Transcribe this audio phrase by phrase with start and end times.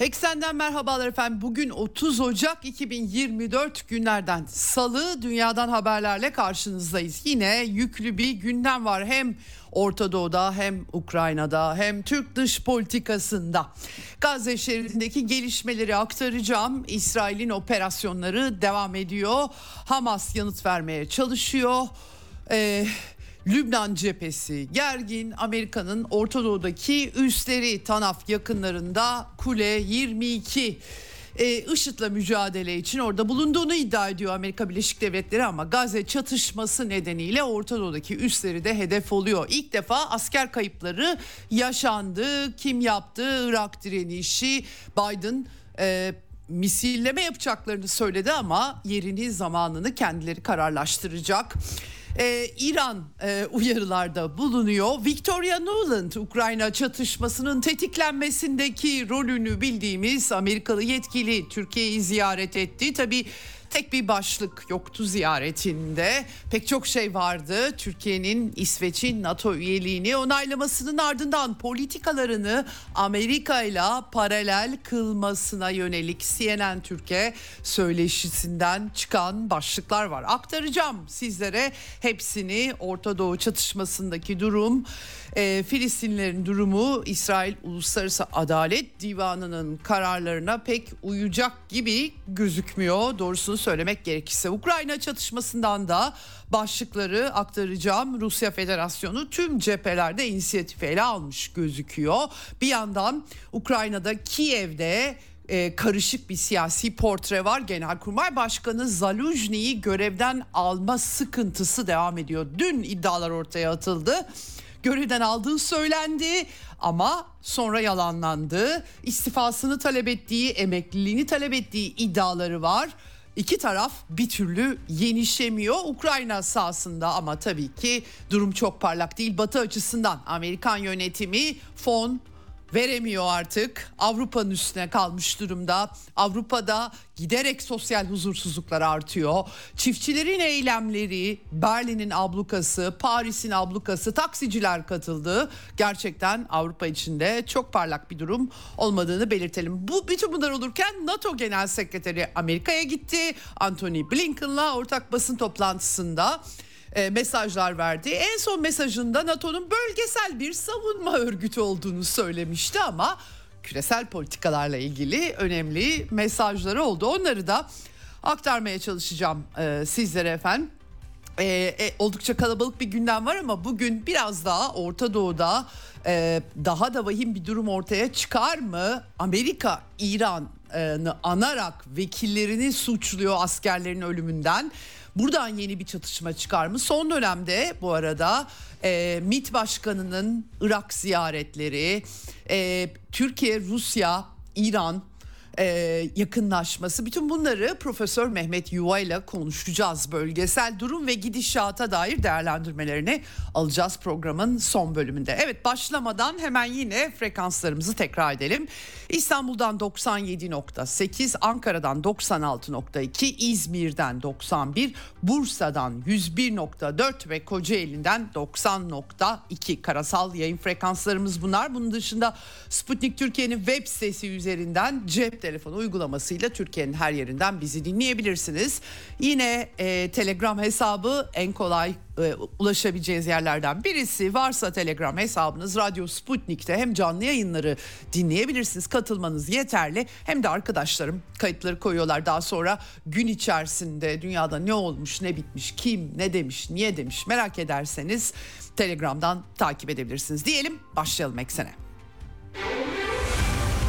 [0.00, 1.40] Eksenden merhabalar efendim.
[1.40, 7.20] Bugün 30 Ocak 2024 günlerden salı dünyadan haberlerle karşınızdayız.
[7.24, 9.36] Yine yüklü bir gündem var hem
[9.72, 13.66] Orta Doğu'da hem Ukrayna'da hem Türk dış politikasında.
[14.20, 16.84] Gazze şeridindeki gelişmeleri aktaracağım.
[16.88, 19.48] İsrail'in operasyonları devam ediyor.
[19.84, 21.86] Hamas yanıt vermeye çalışıyor.
[22.50, 22.88] Eee
[23.46, 30.78] Lübnan cephesi gergin Amerika'nın Orta Doğu'daki üsleri Tanaf yakınlarında Kule 22
[31.38, 37.42] e, IŞİD'le mücadele için orada bulunduğunu iddia ediyor Amerika Birleşik Devletleri ama Gazze çatışması nedeniyle
[37.42, 39.46] Orta Doğu'daki üsleri de hedef oluyor.
[39.50, 41.18] İlk defa asker kayıpları
[41.50, 42.56] yaşandı.
[42.56, 43.48] Kim yaptı?
[43.48, 44.64] Irak direnişi
[44.96, 45.46] Biden
[45.78, 46.14] e,
[46.48, 51.54] misilleme yapacaklarını söyledi ama yerini zamanını kendileri kararlaştıracak.
[52.18, 55.04] Ee, İran e, uyarılarda bulunuyor.
[55.04, 62.92] Victoria Nuland Ukrayna çatışmasının tetiklenmesindeki rolünü bildiğimiz Amerikalı yetkili Türkiye'yi ziyaret etti.
[62.92, 63.24] Tabii
[63.76, 66.26] tek bir başlık yoktu ziyaretinde.
[66.50, 67.76] Pek çok şey vardı.
[67.76, 73.80] Türkiye'nin İsveç'in NATO üyeliğini onaylamasının ardından politikalarını Amerika ile
[74.12, 80.24] paralel kılmasına yönelik CNN Türkiye söyleşisinden çıkan başlıklar var.
[80.26, 82.72] Aktaracağım sizlere hepsini.
[82.80, 84.84] Orta Doğu çatışmasındaki durum,
[85.36, 93.18] e, Filistinlerin durumu İsrail Uluslararası Adalet Divanı'nın kararlarına pek uyacak gibi gözükmüyor.
[93.18, 96.14] Doğrusunu söylemek gerekirse Ukrayna çatışmasından da
[96.52, 98.20] başlıkları aktaracağım.
[98.20, 102.22] Rusya Federasyonu tüm cephelerde inisiyatif ele almış gözüküyor.
[102.60, 105.16] Bir yandan Ukrayna'da Kiev'de
[105.48, 107.60] e, karışık bir siyasi portre var.
[107.60, 112.46] Genelkurmay Başkanı Zaluzhny'yi görevden alma sıkıntısı devam ediyor.
[112.58, 114.26] Dün iddialar ortaya atıldı
[114.86, 116.46] görevden aldığı söylendi
[116.80, 118.84] ama sonra yalanlandı.
[119.02, 122.88] İstifasını talep ettiği, emekliliğini talep ettiği iddiaları var.
[123.36, 129.38] İki taraf bir türlü yenişemiyor Ukrayna sahasında ama tabii ki durum çok parlak değil.
[129.38, 132.20] Batı açısından Amerikan yönetimi fon
[132.74, 133.92] veremiyor artık.
[133.98, 135.90] Avrupa'nın üstüne kalmış durumda.
[136.16, 139.44] Avrupa'da giderek sosyal huzursuzluklar artıyor.
[139.76, 145.50] Çiftçilerin eylemleri, Berlin'in ablukası, Paris'in ablukası, taksiciler katıldı.
[145.76, 149.88] Gerçekten Avrupa içinde çok parlak bir durum olmadığını belirtelim.
[149.88, 153.34] Bu bütün bunlar olurken NATO Genel Sekreteri Amerika'ya gitti.
[153.60, 156.40] Anthony Blinken'la ortak basın toplantısında
[156.92, 158.10] e, mesajlar verdi.
[158.10, 163.18] En son mesajında NATO'nun bölgesel bir savunma örgütü olduğunu söylemişti ama
[163.62, 167.06] küresel politikalarla ilgili önemli mesajları oldu.
[167.06, 167.66] Onları da
[168.22, 170.70] aktarmaya çalışacağım e, sizlere efendim.
[171.38, 175.66] E, e, oldukça kalabalık bir gündem var ama bugün biraz daha Orta Doğu'da
[176.06, 179.04] e, daha da vahim bir durum ortaya çıkar mı?
[179.18, 184.72] Amerika İran'ı anarak vekillerini suçluyor askerlerin ölümünden.
[185.16, 186.78] Buradan yeni bir çatışma çıkar mı?
[186.78, 188.46] Son dönemde bu arada
[188.84, 192.02] e, MİT Başkanı'nın Irak ziyaretleri,
[192.50, 194.24] e, Türkiye, Rusya,
[194.56, 195.02] İran
[195.58, 195.64] e,
[196.16, 200.12] yakınlaşması bütün bunları Profesör Mehmet Yuva ile konuşacağız.
[200.12, 203.22] Bölgesel durum ve gidişata dair değerlendirmelerini
[203.54, 205.38] alacağız programın son bölümünde.
[205.44, 208.66] Evet başlamadan hemen yine frekanslarımızı tekrar edelim.
[209.08, 221.74] İstanbul'dan 97.8, Ankara'dan 96.2, İzmir'den 91, Bursa'dan 101.4 ve Kocaeli'nden 90.2 karasal yayın frekanslarımız bunlar.
[221.74, 222.36] Bunun dışında
[222.68, 228.80] Sputnik Türkiye'nin web sitesi üzerinden cep telefonu uygulamasıyla Türkiye'nin her yerinden bizi dinleyebilirsiniz.
[229.20, 234.34] Yine e, Telegram hesabı en kolay e, ulaşabileceğiniz yerlerden birisi.
[234.34, 237.76] Varsa Telegram hesabınız Radyo Sputnik'te hem canlı yayınları
[238.12, 238.86] dinleyebilirsiniz.
[238.86, 240.06] Katılmanız yeterli.
[240.24, 246.18] Hem de arkadaşlarım kayıtları koyuyorlar daha sonra gün içerisinde dünyada ne olmuş, ne bitmiş, kim,
[246.18, 248.32] ne demiş, niye demiş merak ederseniz
[248.76, 250.44] Telegram'dan takip edebilirsiniz.
[250.44, 251.72] Diyelim başlayalım eksene.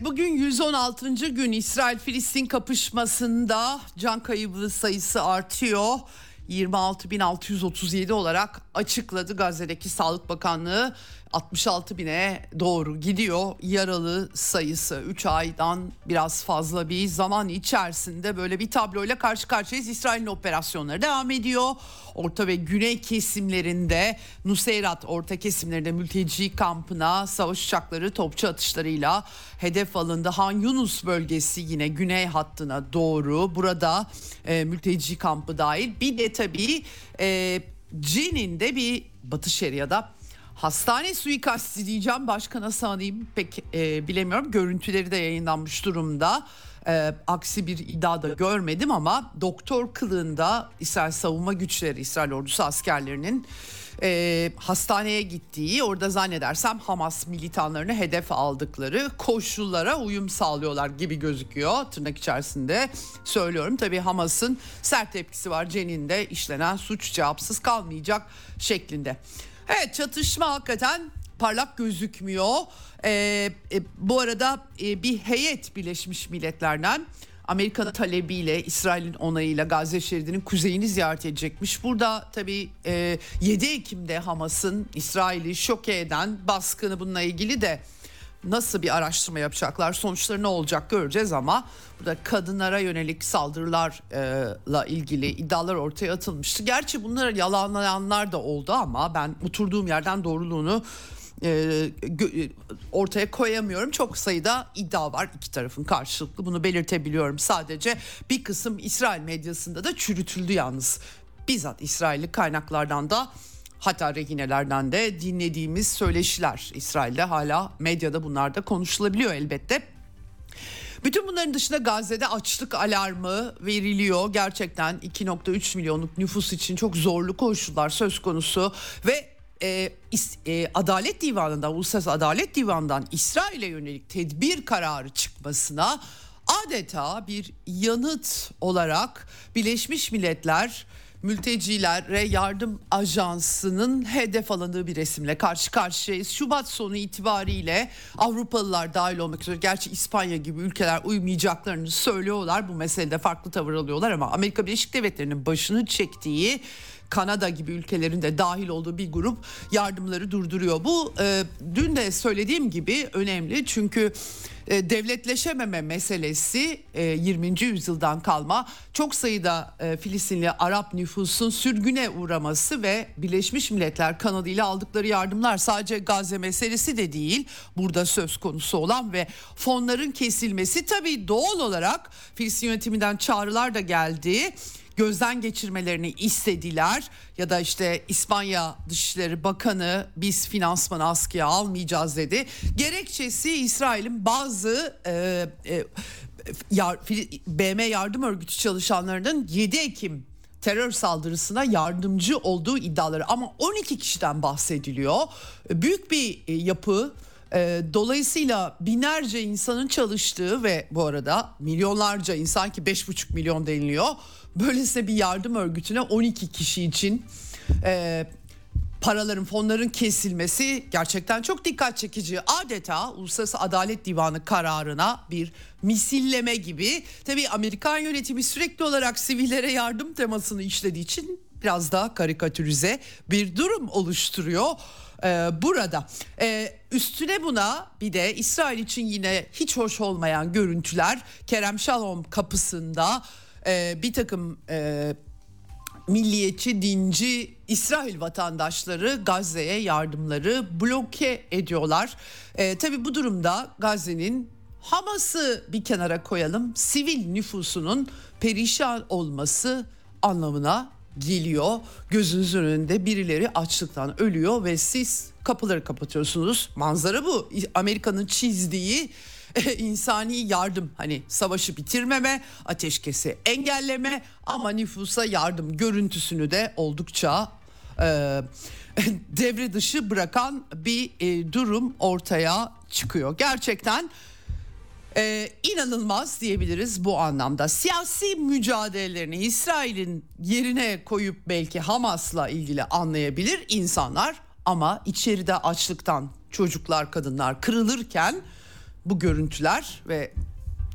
[0.00, 1.14] Bugün 116.
[1.14, 5.98] gün İsrail-Filistin kapışmasında can kaybı sayısı artıyor.
[6.48, 10.94] 26.637 olarak açıkladı Gazze'deki Sağlık Bakanlığı.
[11.32, 18.70] 66 bine doğru gidiyor yaralı sayısı 3 aydan biraz fazla bir zaman içerisinde böyle bir
[18.70, 19.88] tabloyla karşı karşıyayız.
[19.88, 21.70] İsrail'in operasyonları devam ediyor.
[22.14, 29.24] Orta ve güney kesimlerinde Nuseyrat orta kesimlerinde mülteci kampına savaş uçakları topçu atışlarıyla
[29.58, 30.28] hedef alındı.
[30.28, 34.06] Han Yunus bölgesi yine güney hattına doğru burada
[34.44, 36.00] e, mülteci kampı dahil.
[36.00, 36.82] Bir de tabii
[37.20, 37.62] e,
[38.00, 40.19] Cin'in bir Batı Şeria'da
[40.60, 44.50] Hastane suikasti diyeceğim başka nasıl anayım pek e, bilemiyorum.
[44.50, 46.46] Görüntüleri de yayınlanmış durumda.
[46.86, 53.46] E, aksi bir iddia da görmedim ama doktor kılığında İsrail savunma güçleri, İsrail ordusu askerlerinin
[54.02, 62.18] e, hastaneye gittiği orada zannedersem Hamas militanlarını hedef aldıkları koşullara uyum sağlıyorlar gibi gözüküyor tırnak
[62.18, 62.90] içerisinde
[63.24, 63.76] söylüyorum.
[63.76, 68.22] Tabii Hamas'ın sert tepkisi var Cenin'de işlenen suç cevapsız kalmayacak
[68.58, 69.16] şeklinde.
[69.70, 72.56] Evet çatışma hakikaten parlak gözükmüyor.
[73.04, 73.10] Ee,
[73.72, 77.06] e, bu arada e, bir heyet Birleşmiş Milletler'den
[77.44, 81.84] Amerika'nın talebiyle İsrail'in onayıyla Gazze şeridinin kuzeyini ziyaret edecekmiş.
[81.84, 87.80] Burada tabii e, 7 Ekim'de Hamas'ın İsrail'i şoke eden baskını bununla ilgili de
[88.44, 91.64] nasıl bir araştırma yapacaklar sonuçları ne olacak göreceğiz ama
[91.98, 96.62] burada kadınlara yönelik saldırılarla ilgili iddialar ortaya atılmıştı.
[96.62, 100.84] Gerçi bunları yalanlayanlar da oldu ama ben oturduğum yerden doğruluğunu
[101.42, 101.90] e,
[102.92, 103.90] ortaya koyamıyorum.
[103.90, 107.38] Çok sayıda iddia var iki tarafın karşılıklı bunu belirtebiliyorum.
[107.38, 107.98] Sadece
[108.30, 111.00] bir kısım İsrail medyasında da çürütüldü yalnız.
[111.48, 113.28] Bizzat İsrailli kaynaklardan da
[113.80, 119.82] hatta rehinelerden de dinlediğimiz söyleşiler İsrail'de hala medyada bunlar da konuşulabiliyor elbette.
[121.04, 124.32] Bütün bunların dışında Gazze'de açlık alarmı veriliyor.
[124.32, 128.72] Gerçekten 2.3 milyonluk nüfus için çok zorlu koşullar söz konusu
[129.06, 129.28] ve
[129.62, 129.92] e,
[130.46, 136.00] e, Adalet Divanı'ndan, Uluslararası Adalet Divanı'ndan İsrail'e yönelik tedbir kararı çıkmasına
[136.66, 140.86] adeta bir yanıt olarak Birleşmiş Milletler
[141.22, 146.28] mültecilere yardım ajansının hedef alındığı bir resimle karşı karşıyayız.
[146.30, 152.68] Şubat sonu itibariyle Avrupalılar dahil olmak üzere gerçi İspanya gibi ülkeler uymayacaklarını söylüyorlar.
[152.68, 156.60] Bu meselede farklı tavır alıyorlar ama Amerika Birleşik Devletleri'nin başını çektiği
[157.10, 159.38] Kanada gibi ülkelerin de dahil olduğu bir grup
[159.72, 160.84] yardımları durduruyor.
[160.84, 161.42] Bu e,
[161.74, 164.12] dün de söylediğim gibi önemli çünkü
[164.70, 167.62] e, devletleşememe meselesi e, 20.
[167.62, 175.06] yüzyıldan kalma çok sayıda e, Filistinli Arap nüfusun sürgüne uğraması ve Birleşmiş Milletler kanadıyla aldıkları
[175.06, 179.26] yardımlar sadece Gazze meselesi de değil burada söz konusu olan ve
[179.56, 184.52] fonların kesilmesi tabii doğal olarak Filistin yönetiminden çağrılar da geldi
[185.00, 192.46] gözden geçirmelerini istediler ya da işte İspanya Dışişleri Bakanı biz finansmanı askıya almayacağız dedi.
[192.76, 195.84] Gerekçesi İsrail'in bazı e, e,
[196.70, 196.98] yar,
[197.46, 200.26] BM yardım örgütü çalışanlarının 7 Ekim
[200.60, 205.20] terör saldırısına yardımcı olduğu iddiaları ama 12 kişiden bahsediliyor.
[205.70, 207.14] Büyük bir e, yapı
[207.52, 214.08] e, dolayısıyla binlerce insanın çalıştığı ve bu arada milyonlarca insan ki 5,5 milyon deniliyor
[214.56, 217.26] Böylesine bir yardım örgütüne 12 kişi için
[217.84, 218.26] e,
[219.00, 222.40] paraların fonların kesilmesi gerçekten çok dikkat çekici.
[222.40, 225.52] Adeta Uluslararası Adalet Divanı kararına bir
[225.82, 227.04] misilleme gibi.
[227.24, 233.88] Tabii Amerikan yönetimi sürekli olarak sivillere yardım temasını işlediği için biraz daha karikatürize bir durum
[233.88, 234.70] oluşturuyor
[235.24, 236.06] ee, burada.
[236.40, 243.22] Ee, üstüne buna bir de İsrail için yine hiç hoş olmayan görüntüler Kerem Şalom kapısında
[243.66, 245.14] e, bir takım e,
[246.08, 252.16] milliyetçi, dinci İsrail vatandaşları Gazze'ye yardımları bloke ediyorlar.
[252.54, 254.50] E, tabii bu durumda Gazze'nin
[254.80, 258.08] Hamas'ı bir kenara koyalım sivil nüfusunun
[258.40, 259.86] perişan olması
[260.22, 261.78] anlamına geliyor.
[262.10, 266.70] Gözünüzün önünde birileri açlıktan ölüyor ve siz kapıları kapatıyorsunuz.
[266.76, 267.48] Manzara bu.
[267.74, 269.10] Amerika'nın çizdiği
[269.78, 277.52] insani yardım hani savaşı bitirmeme, ateşkesi engelleme ama nüfusa yardım görüntüsünü de oldukça
[277.98, 278.04] e,
[279.28, 283.38] devre dışı bırakan bir e, durum ortaya çıkıyor.
[283.38, 284.10] Gerçekten
[285.16, 287.68] ee, inanılmaz diyebiliriz bu anlamda.
[287.68, 297.60] Siyasi mücadelelerini İsrail'in yerine koyup belki Hamas'la ilgili anlayabilir insanlar ama içeride açlıktan çocuklar, kadınlar
[297.60, 298.40] kırılırken
[299.04, 300.32] bu görüntüler ve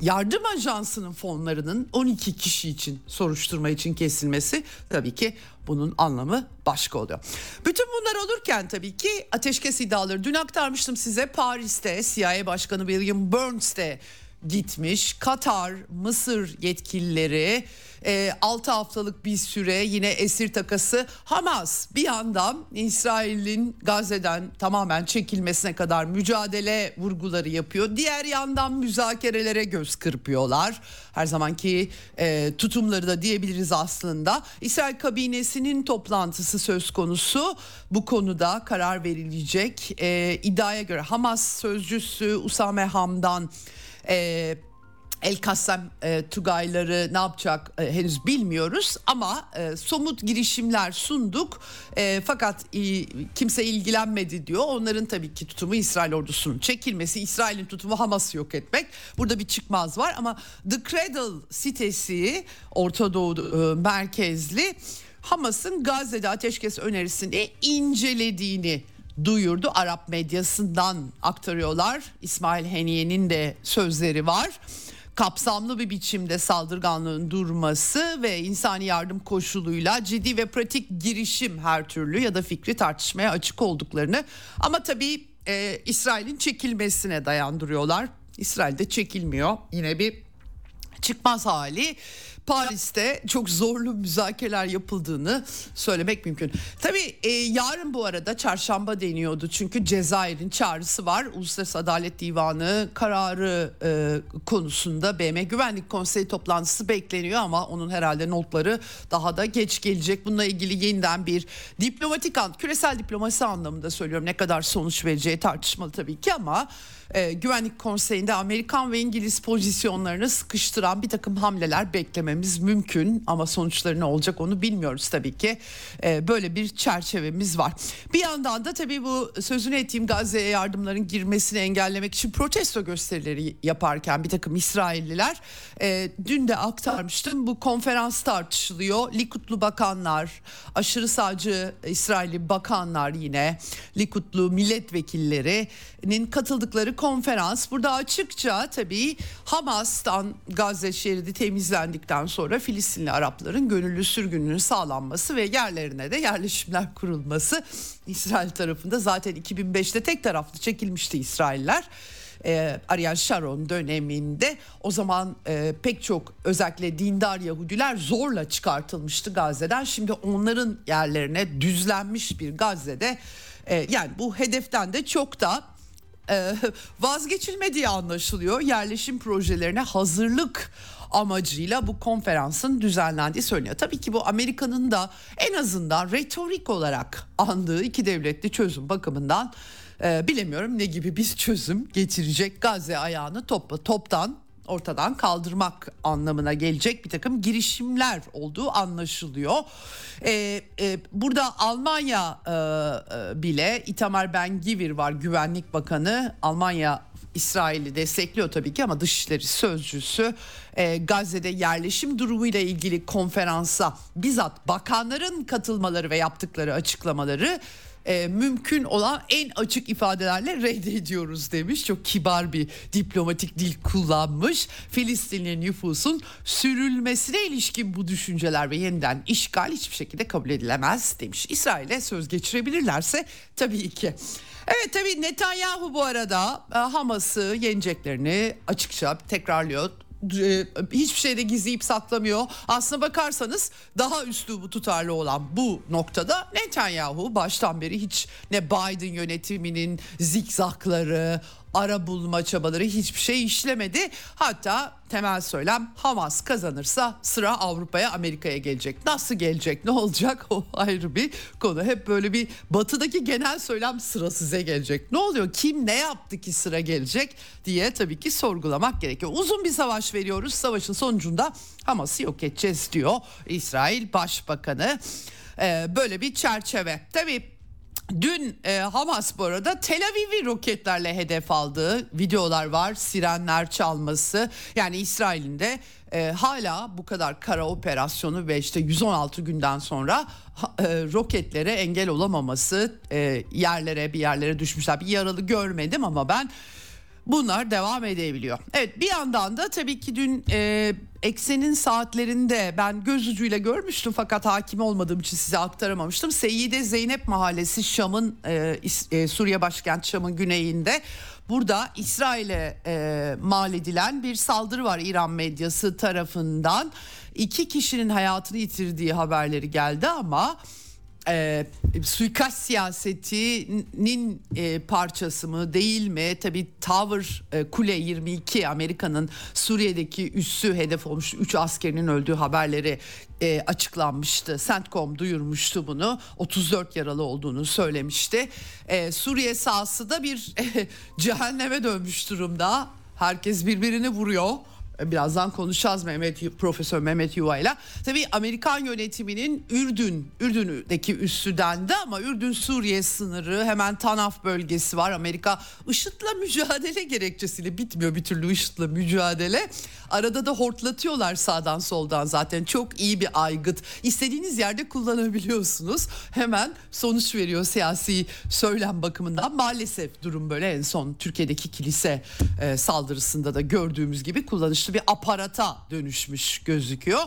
[0.00, 5.36] yardım ajansının fonlarının 12 kişi için soruşturma için kesilmesi tabii ki
[5.66, 7.18] bunun anlamı başka oluyor.
[7.66, 13.76] Bütün bunlar olurken tabii ki ateşkes iddiaları dün aktarmıştım size Paris'te CIA Başkanı William Burns
[13.76, 14.00] de
[14.48, 15.12] gitmiş.
[15.12, 17.64] Katar, Mısır yetkilileri
[18.06, 25.72] e, 6 haftalık bir süre yine esir takası Hamas bir yandan İsrail'in Gazze'den tamamen çekilmesine
[25.72, 27.96] kadar mücadele vurguları yapıyor.
[27.96, 30.80] Diğer yandan müzakerelere göz kırpıyorlar.
[31.12, 34.42] Her zamanki e, tutumları da diyebiliriz aslında.
[34.60, 37.56] İsrail kabinesinin toplantısı söz konusu.
[37.90, 39.94] Bu konuda karar verilecek.
[40.00, 43.50] E, iddiaya göre Hamas sözcüsü Usame Hamdan
[44.08, 44.58] e,
[45.22, 51.60] El Kassam e, Tugayları ne yapacak e, henüz bilmiyoruz ama e, somut girişimler sunduk
[51.96, 54.64] e, fakat e, kimse ilgilenmedi diyor.
[54.66, 58.86] Onların tabii ki tutumu İsrail ordusunun çekilmesi, İsrail'in tutumu Hamas'ı yok etmek.
[59.18, 60.36] Burada bir çıkmaz var ama
[60.70, 64.74] The Cradle sitesi Orta Doğu e, merkezli
[65.20, 68.84] Hamas'ın Gazze'de ateşkes önerisini incelediğini
[69.24, 69.70] duyurdu.
[69.74, 72.02] Arap medyasından aktarıyorlar.
[72.22, 74.50] İsmail Heniye'nin de sözleri var
[75.16, 82.20] kapsamlı bir biçimde saldırganlığın durması ve insani yardım koşuluyla ciddi ve pratik girişim her türlü
[82.20, 84.24] ya da fikri tartışmaya açık olduklarını
[84.60, 88.08] ama tabii e, İsrail'in çekilmesine dayandırıyorlar.
[88.38, 89.58] İsrail'de çekilmiyor.
[89.72, 90.14] Yine bir
[91.02, 91.96] çıkmaz hali
[92.46, 96.52] Paris'te çok zorlu müzakereler yapıldığını söylemek mümkün.
[96.80, 101.26] Tabii e, yarın bu arada çarşamba deniyordu çünkü Cezayir'in çağrısı var.
[101.34, 108.80] Uluslararası Adalet Divanı kararı e, konusunda BM Güvenlik Konseyi toplantısı bekleniyor ama onun herhalde notları
[109.10, 110.26] daha da geç gelecek.
[110.26, 111.46] Bununla ilgili yeniden bir
[111.80, 116.68] diplomatik an, küresel diplomasi anlamında söylüyorum ne kadar sonuç vereceği tartışmalı tabii ki ama
[117.14, 124.00] e, Güvenlik Konseyi'nde Amerikan ve İngiliz pozisyonlarını sıkıştıran bir takım hamleler beklememiz mümkün ama sonuçları
[124.00, 125.58] ne olacak onu bilmiyoruz tabii ki.
[126.04, 127.72] E, böyle bir çerçevemiz var.
[128.14, 134.24] Bir yandan da tabii bu sözünü ettiğim Gazze'ye yardımların girmesini engellemek için protesto gösterileri yaparken
[134.24, 135.40] bir takım İsrailliler
[135.80, 139.12] e, dün de aktarmıştım bu konferans tartışılıyor.
[139.12, 140.30] Likudlu bakanlar,
[140.74, 143.58] aşırı sağcı İsrailli bakanlar yine
[143.96, 147.70] Likudlu milletvekillerinin katıldıkları konferans.
[147.70, 156.10] Burada açıkça tabii Hamas'tan Gazze şeridi temizlendikten sonra Filistinli Arapların gönüllü sürgününün sağlanması ve yerlerine
[156.10, 157.64] de yerleşimler kurulması
[158.06, 158.98] İsrail tarafında.
[158.98, 161.84] Zaten 2005'te tek taraflı çekilmişti İsrailler.
[162.44, 164.56] E, Ariel Sharon döneminde.
[164.80, 169.84] O zaman e, pek çok özellikle dindar Yahudiler zorla çıkartılmıştı Gazze'den.
[169.84, 173.18] Şimdi onların yerlerine düzlenmiş bir Gazze'de
[173.66, 175.75] e, yani bu hedeften de çok da
[177.00, 178.60] vazgeçilmediği anlaşılıyor.
[178.60, 180.72] Yerleşim projelerine hazırlık
[181.10, 183.74] amacıyla bu konferansın düzenlendiği söyleniyor.
[183.74, 189.52] Tabii ki bu Amerika'nın da en azından retorik olarak andığı iki devletli çözüm bakımından
[190.02, 197.04] e, bilemiyorum ne gibi bir çözüm getirecek Gazze ayağını topla toptan ortadan kaldırmak anlamına gelecek
[197.04, 199.56] bir takım girişimler olduğu anlaşılıyor.
[200.24, 207.02] Ee, e, burada Almanya e, e, bile Itamar Ben Givir var güvenlik bakanı Almanya
[207.36, 210.34] İsrail'i destekliyor tabii ki ama Dışişleri Sözcüsü
[210.76, 217.60] e, Gazze'de yerleşim durumuyla ilgili konferansa bizzat bakanların katılmaları ve yaptıkları açıklamaları
[218.06, 221.84] e, mümkün olan en açık ifadelerle reddediyoruz demiş.
[221.84, 224.68] Çok kibar bir diplomatik dil kullanmış.
[224.90, 231.46] Filistinli nüfusun sürülmesine ilişkin bu düşünceler ve yeniden işgal hiçbir şekilde kabul edilemez demiş.
[231.48, 234.14] İsrail'e söz geçirebilirlerse tabii ki.
[234.66, 239.90] Evet tabii Netanyahu bu arada e, Hamas'ı yeneceklerini açıkça tekrarlıyor
[240.92, 242.42] hiçbir şeyde gizleyip saklamıyor.
[242.68, 250.00] Aslına bakarsanız daha üslubu tutarlı olan bu noktada Netanyahu baştan beri hiç ne Biden yönetiminin
[250.20, 251.40] zikzakları,
[251.76, 253.98] ara bulma çabaları hiçbir şey işlemedi.
[254.34, 259.06] Hatta temel söylem Hamas kazanırsa sıra Avrupa'ya Amerika'ya gelecek.
[259.06, 261.30] Nasıl gelecek ne olacak o ayrı bir
[261.60, 261.84] konu.
[261.84, 265.12] Hep böyle bir batıdaki genel söylem sıra size gelecek.
[265.12, 269.32] Ne oluyor kim ne yaptı ki sıra gelecek diye tabii ki sorgulamak gerekiyor.
[269.34, 271.52] Uzun bir savaş veriyoruz savaşın sonucunda
[271.84, 273.14] Hamas'ı yok edeceğiz diyor
[273.46, 274.98] İsrail Başbakanı.
[275.58, 277.00] Ee, böyle bir çerçeve.
[277.12, 277.55] Tabii
[278.10, 282.94] Dün e, Hamas bu arada Tel Aviv'i roketlerle hedef aldığı videolar var.
[282.94, 284.50] Sirenler çalması.
[284.76, 285.80] Yani İsrail'in de
[286.12, 290.26] e, hala bu kadar kara operasyonu ve işte 116 günden sonra
[290.78, 295.00] e, roketlere engel olamaması e, yerlere bir yerlere düşmüşler.
[295.00, 296.50] Bir yaralı görmedim ama ben
[297.26, 298.58] bunlar devam edebiliyor.
[298.74, 300.92] Evet bir yandan da tabii ki dün e,
[301.22, 306.32] eksenin saatlerinde ben göz ucuyla görmüştüm fakat hakim olmadığım için size aktaramamıştım.
[306.32, 308.80] Seyyide Zeynep Mahallesi Şam'ın e,
[309.10, 311.02] e, Suriye başkent Şam'ın güneyinde
[311.48, 316.92] burada İsrail'e e, mal edilen bir saldırı var İran medyası tarafından.
[317.34, 320.56] İki kişinin hayatını yitirdiği haberleri geldi ama
[321.28, 321.66] e,
[322.02, 326.36] suikast siyasetinin e, parçası mı değil mi?
[326.40, 332.98] Tabi Tower e, Kule 22 Amerika'nın Suriye'deki üssü hedef olmuş 3 askerinin öldüğü haberleri
[333.42, 334.56] e, açıklanmıştı.
[334.66, 336.20] CENTCOM duyurmuştu bunu.
[336.36, 338.48] 34 yaralı olduğunu söylemişti.
[338.88, 340.86] E, Suriye sahası da bir e,
[341.18, 342.88] cehenneme dönmüş durumda.
[343.16, 344.50] Herkes birbirini vuruyor.
[345.04, 347.74] Birazdan konuşacağız Mehmet Profesör Mehmet Yuva ile.
[348.04, 355.10] Tabii Amerikan yönetiminin Ürdün, Ürdün'deki üssü dendi ama Ürdün Suriye sınırı hemen Tanaf bölgesi var.
[355.10, 359.68] Amerika IŞİD'le mücadele gerekçesiyle bitmiyor bir türlü IŞİD'le mücadele.
[360.10, 363.82] Arada da hortlatıyorlar sağdan soldan zaten çok iyi bir aygıt.
[364.02, 366.08] İstediğiniz yerde kullanabiliyorsunuz.
[366.30, 369.54] Hemen sonuç veriyor siyasi söylem bakımından.
[369.54, 372.22] Maalesef durum böyle en son Türkiye'deki kilise
[372.62, 374.46] e, saldırısında da gördüğümüz gibi
[374.86, 377.22] kullanışlı bir aparata dönüşmüş gözüküyor.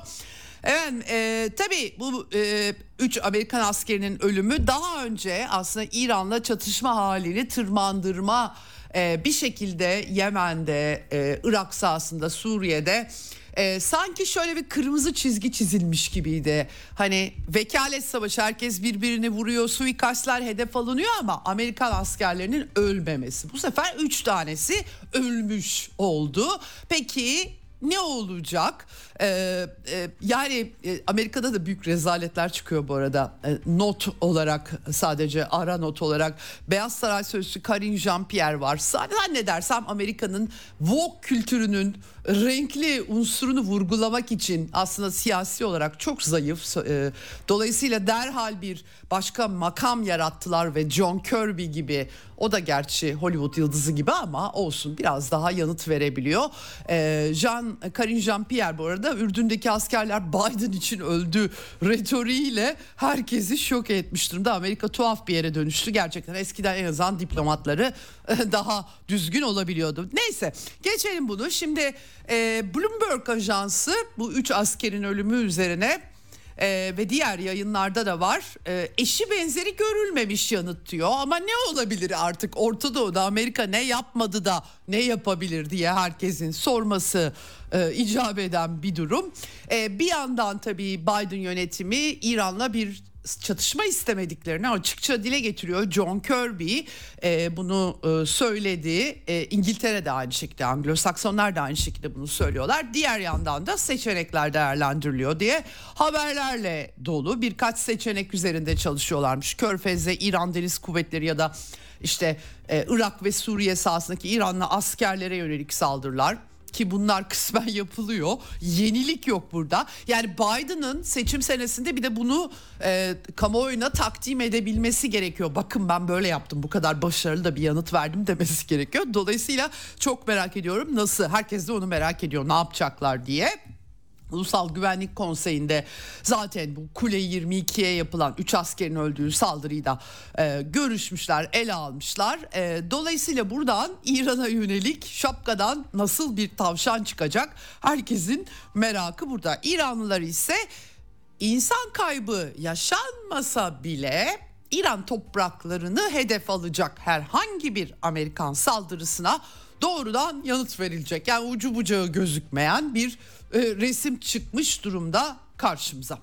[0.64, 7.48] Evet e, tabii bu e, üç Amerikan askerinin ölümü daha önce aslında İran'la çatışma halini
[7.48, 8.56] tırmandırma
[8.96, 13.10] e, bir şekilde Yemen'de, e, Irak sahasında, Suriye'de
[13.54, 16.68] e, sanki şöyle bir kırmızı çizgi çizilmiş gibiydi.
[16.96, 23.54] Hani vekalet savaşı herkes birbirini vuruyor, suikastler hedef alınıyor ama Amerikan askerlerinin ölmemesi.
[23.54, 26.62] Bu sefer üç tanesi ölmüş oldu.
[26.90, 28.88] Peki ne olacak?
[29.22, 33.34] Ee, e, yani e, Amerika'da da büyük rezaletler çıkıyor bu arada.
[33.46, 36.36] E, not olarak sadece ara not olarak
[36.68, 38.78] Beyaz Saray Sözcüsü Karine Jean-Pierre var.
[38.78, 40.50] Zannedersem Amerika'nın
[40.82, 41.96] Vogue kültürünün
[42.28, 46.76] renkli unsurunu vurgulamak için aslında siyasi olarak çok zayıf.
[47.48, 53.92] Dolayısıyla derhal bir başka makam yarattılar ve John Kirby gibi o da gerçi Hollywood yıldızı
[53.92, 56.44] gibi ama olsun biraz daha yanıt verebiliyor.
[56.90, 61.52] E, Jean Karine Jean-Pierre bu arada Ürdün'deki askerler Biden için öldü
[61.84, 64.54] retoriğiyle herkesi şok etmiş durumda.
[64.54, 65.92] Amerika tuhaf bir yere dönüştü.
[65.92, 67.94] Gerçekten eskiden en azından diplomatları
[68.28, 70.10] e, daha düzgün olabiliyordu.
[70.14, 71.52] Neyse geçelim bunu.
[71.52, 71.94] Şimdi
[72.30, 76.02] e, Bloomberg ajansı bu üç askerin ölümü üzerine
[76.62, 78.44] e, ve diğer yayınlarda da var.
[78.68, 84.46] E, eşi benzeri görülmemiş yanıt diyor ama ne olabilir artık Orta Doğu'da Amerika ne yapmadı
[84.46, 87.34] da ne yapabilir diye herkesin sorması
[87.72, 89.32] e, icap eden bir durum.
[89.72, 93.04] E, bir yandan tabii Biden yönetimi İran'la bir
[93.40, 95.92] çatışma istemediklerini açıkça dile getiriyor.
[95.92, 96.80] John Kirby
[97.24, 99.24] e, bunu e, söyledi.
[99.28, 102.94] E, İngiltere de aynı şekilde, Anglo-Saksonlar da aynı şekilde bunu söylüyorlar.
[102.94, 105.64] Diğer yandan da seçenekler değerlendiriliyor diye
[105.96, 109.54] haberlerle dolu birkaç seçenek üzerinde çalışıyorlarmış.
[109.54, 111.56] Körfez'de İran Deniz Kuvvetleri ya da
[112.02, 112.38] işte
[112.70, 116.38] e, Irak ve Suriye sahasındaki İranlı askerlere yönelik saldırılar
[116.72, 118.38] ki bunlar kısmen yapılıyor.
[118.62, 119.88] Yenilik yok burada.
[120.08, 122.52] Yani Biden'ın seçim senesinde bir de bunu
[122.84, 125.56] e, kamuoyuna takdim edebilmesi gerekiyor.
[125.56, 129.06] Bakın ben böyle yaptım bu kadar başarılı da bir yanıt verdim demesi gerekiyor.
[129.14, 133.50] Dolayısıyla çok merak ediyorum nasıl herkes de onu merak ediyor ne yapacaklar diye.
[134.32, 135.86] Ulusal Güvenlik Konseyi'nde
[136.24, 140.00] zaten bu Kule 22'ye yapılan 3 askerin öldüğü saldırıyı da
[140.40, 142.40] e, görüşmüşler, ele almışlar.
[142.56, 149.60] E, dolayısıyla buradan İran'a yönelik şapkadan nasıl bir tavşan çıkacak herkesin merakı burada.
[149.64, 150.56] İranlılar ise
[151.40, 154.40] insan kaybı yaşanmasa bile
[154.72, 159.42] İran topraklarını hedef alacak herhangi bir Amerikan saldırısına
[159.82, 161.28] doğrudan yanıt verilecek.
[161.28, 163.20] Yani ucu bucağı gözükmeyen bir
[163.54, 166.20] e, resim çıkmış durumda karşımıza.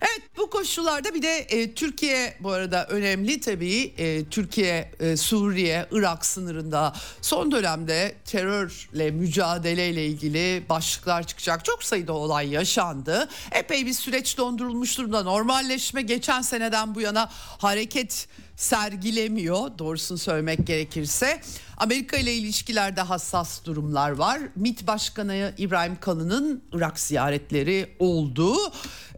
[0.00, 5.86] Evet bu koşullarda bir de e, Türkiye bu arada önemli tabii e, Türkiye e, Suriye
[5.90, 13.28] Irak sınırında son dönemde terörle mücadeleyle ilgili başlıklar çıkacak çok sayıda olay yaşandı.
[13.52, 21.40] Epey bir süreç dondurulmuş durumda normalleşme geçen seneden bu yana hareket sergilemiyor doğrusunu söylemek gerekirse.
[21.76, 24.40] Amerika ile ilişkilerde hassas durumlar var.
[24.56, 28.56] MİT Başkanı İbrahim Kalın'ın Irak ziyaretleri oldu.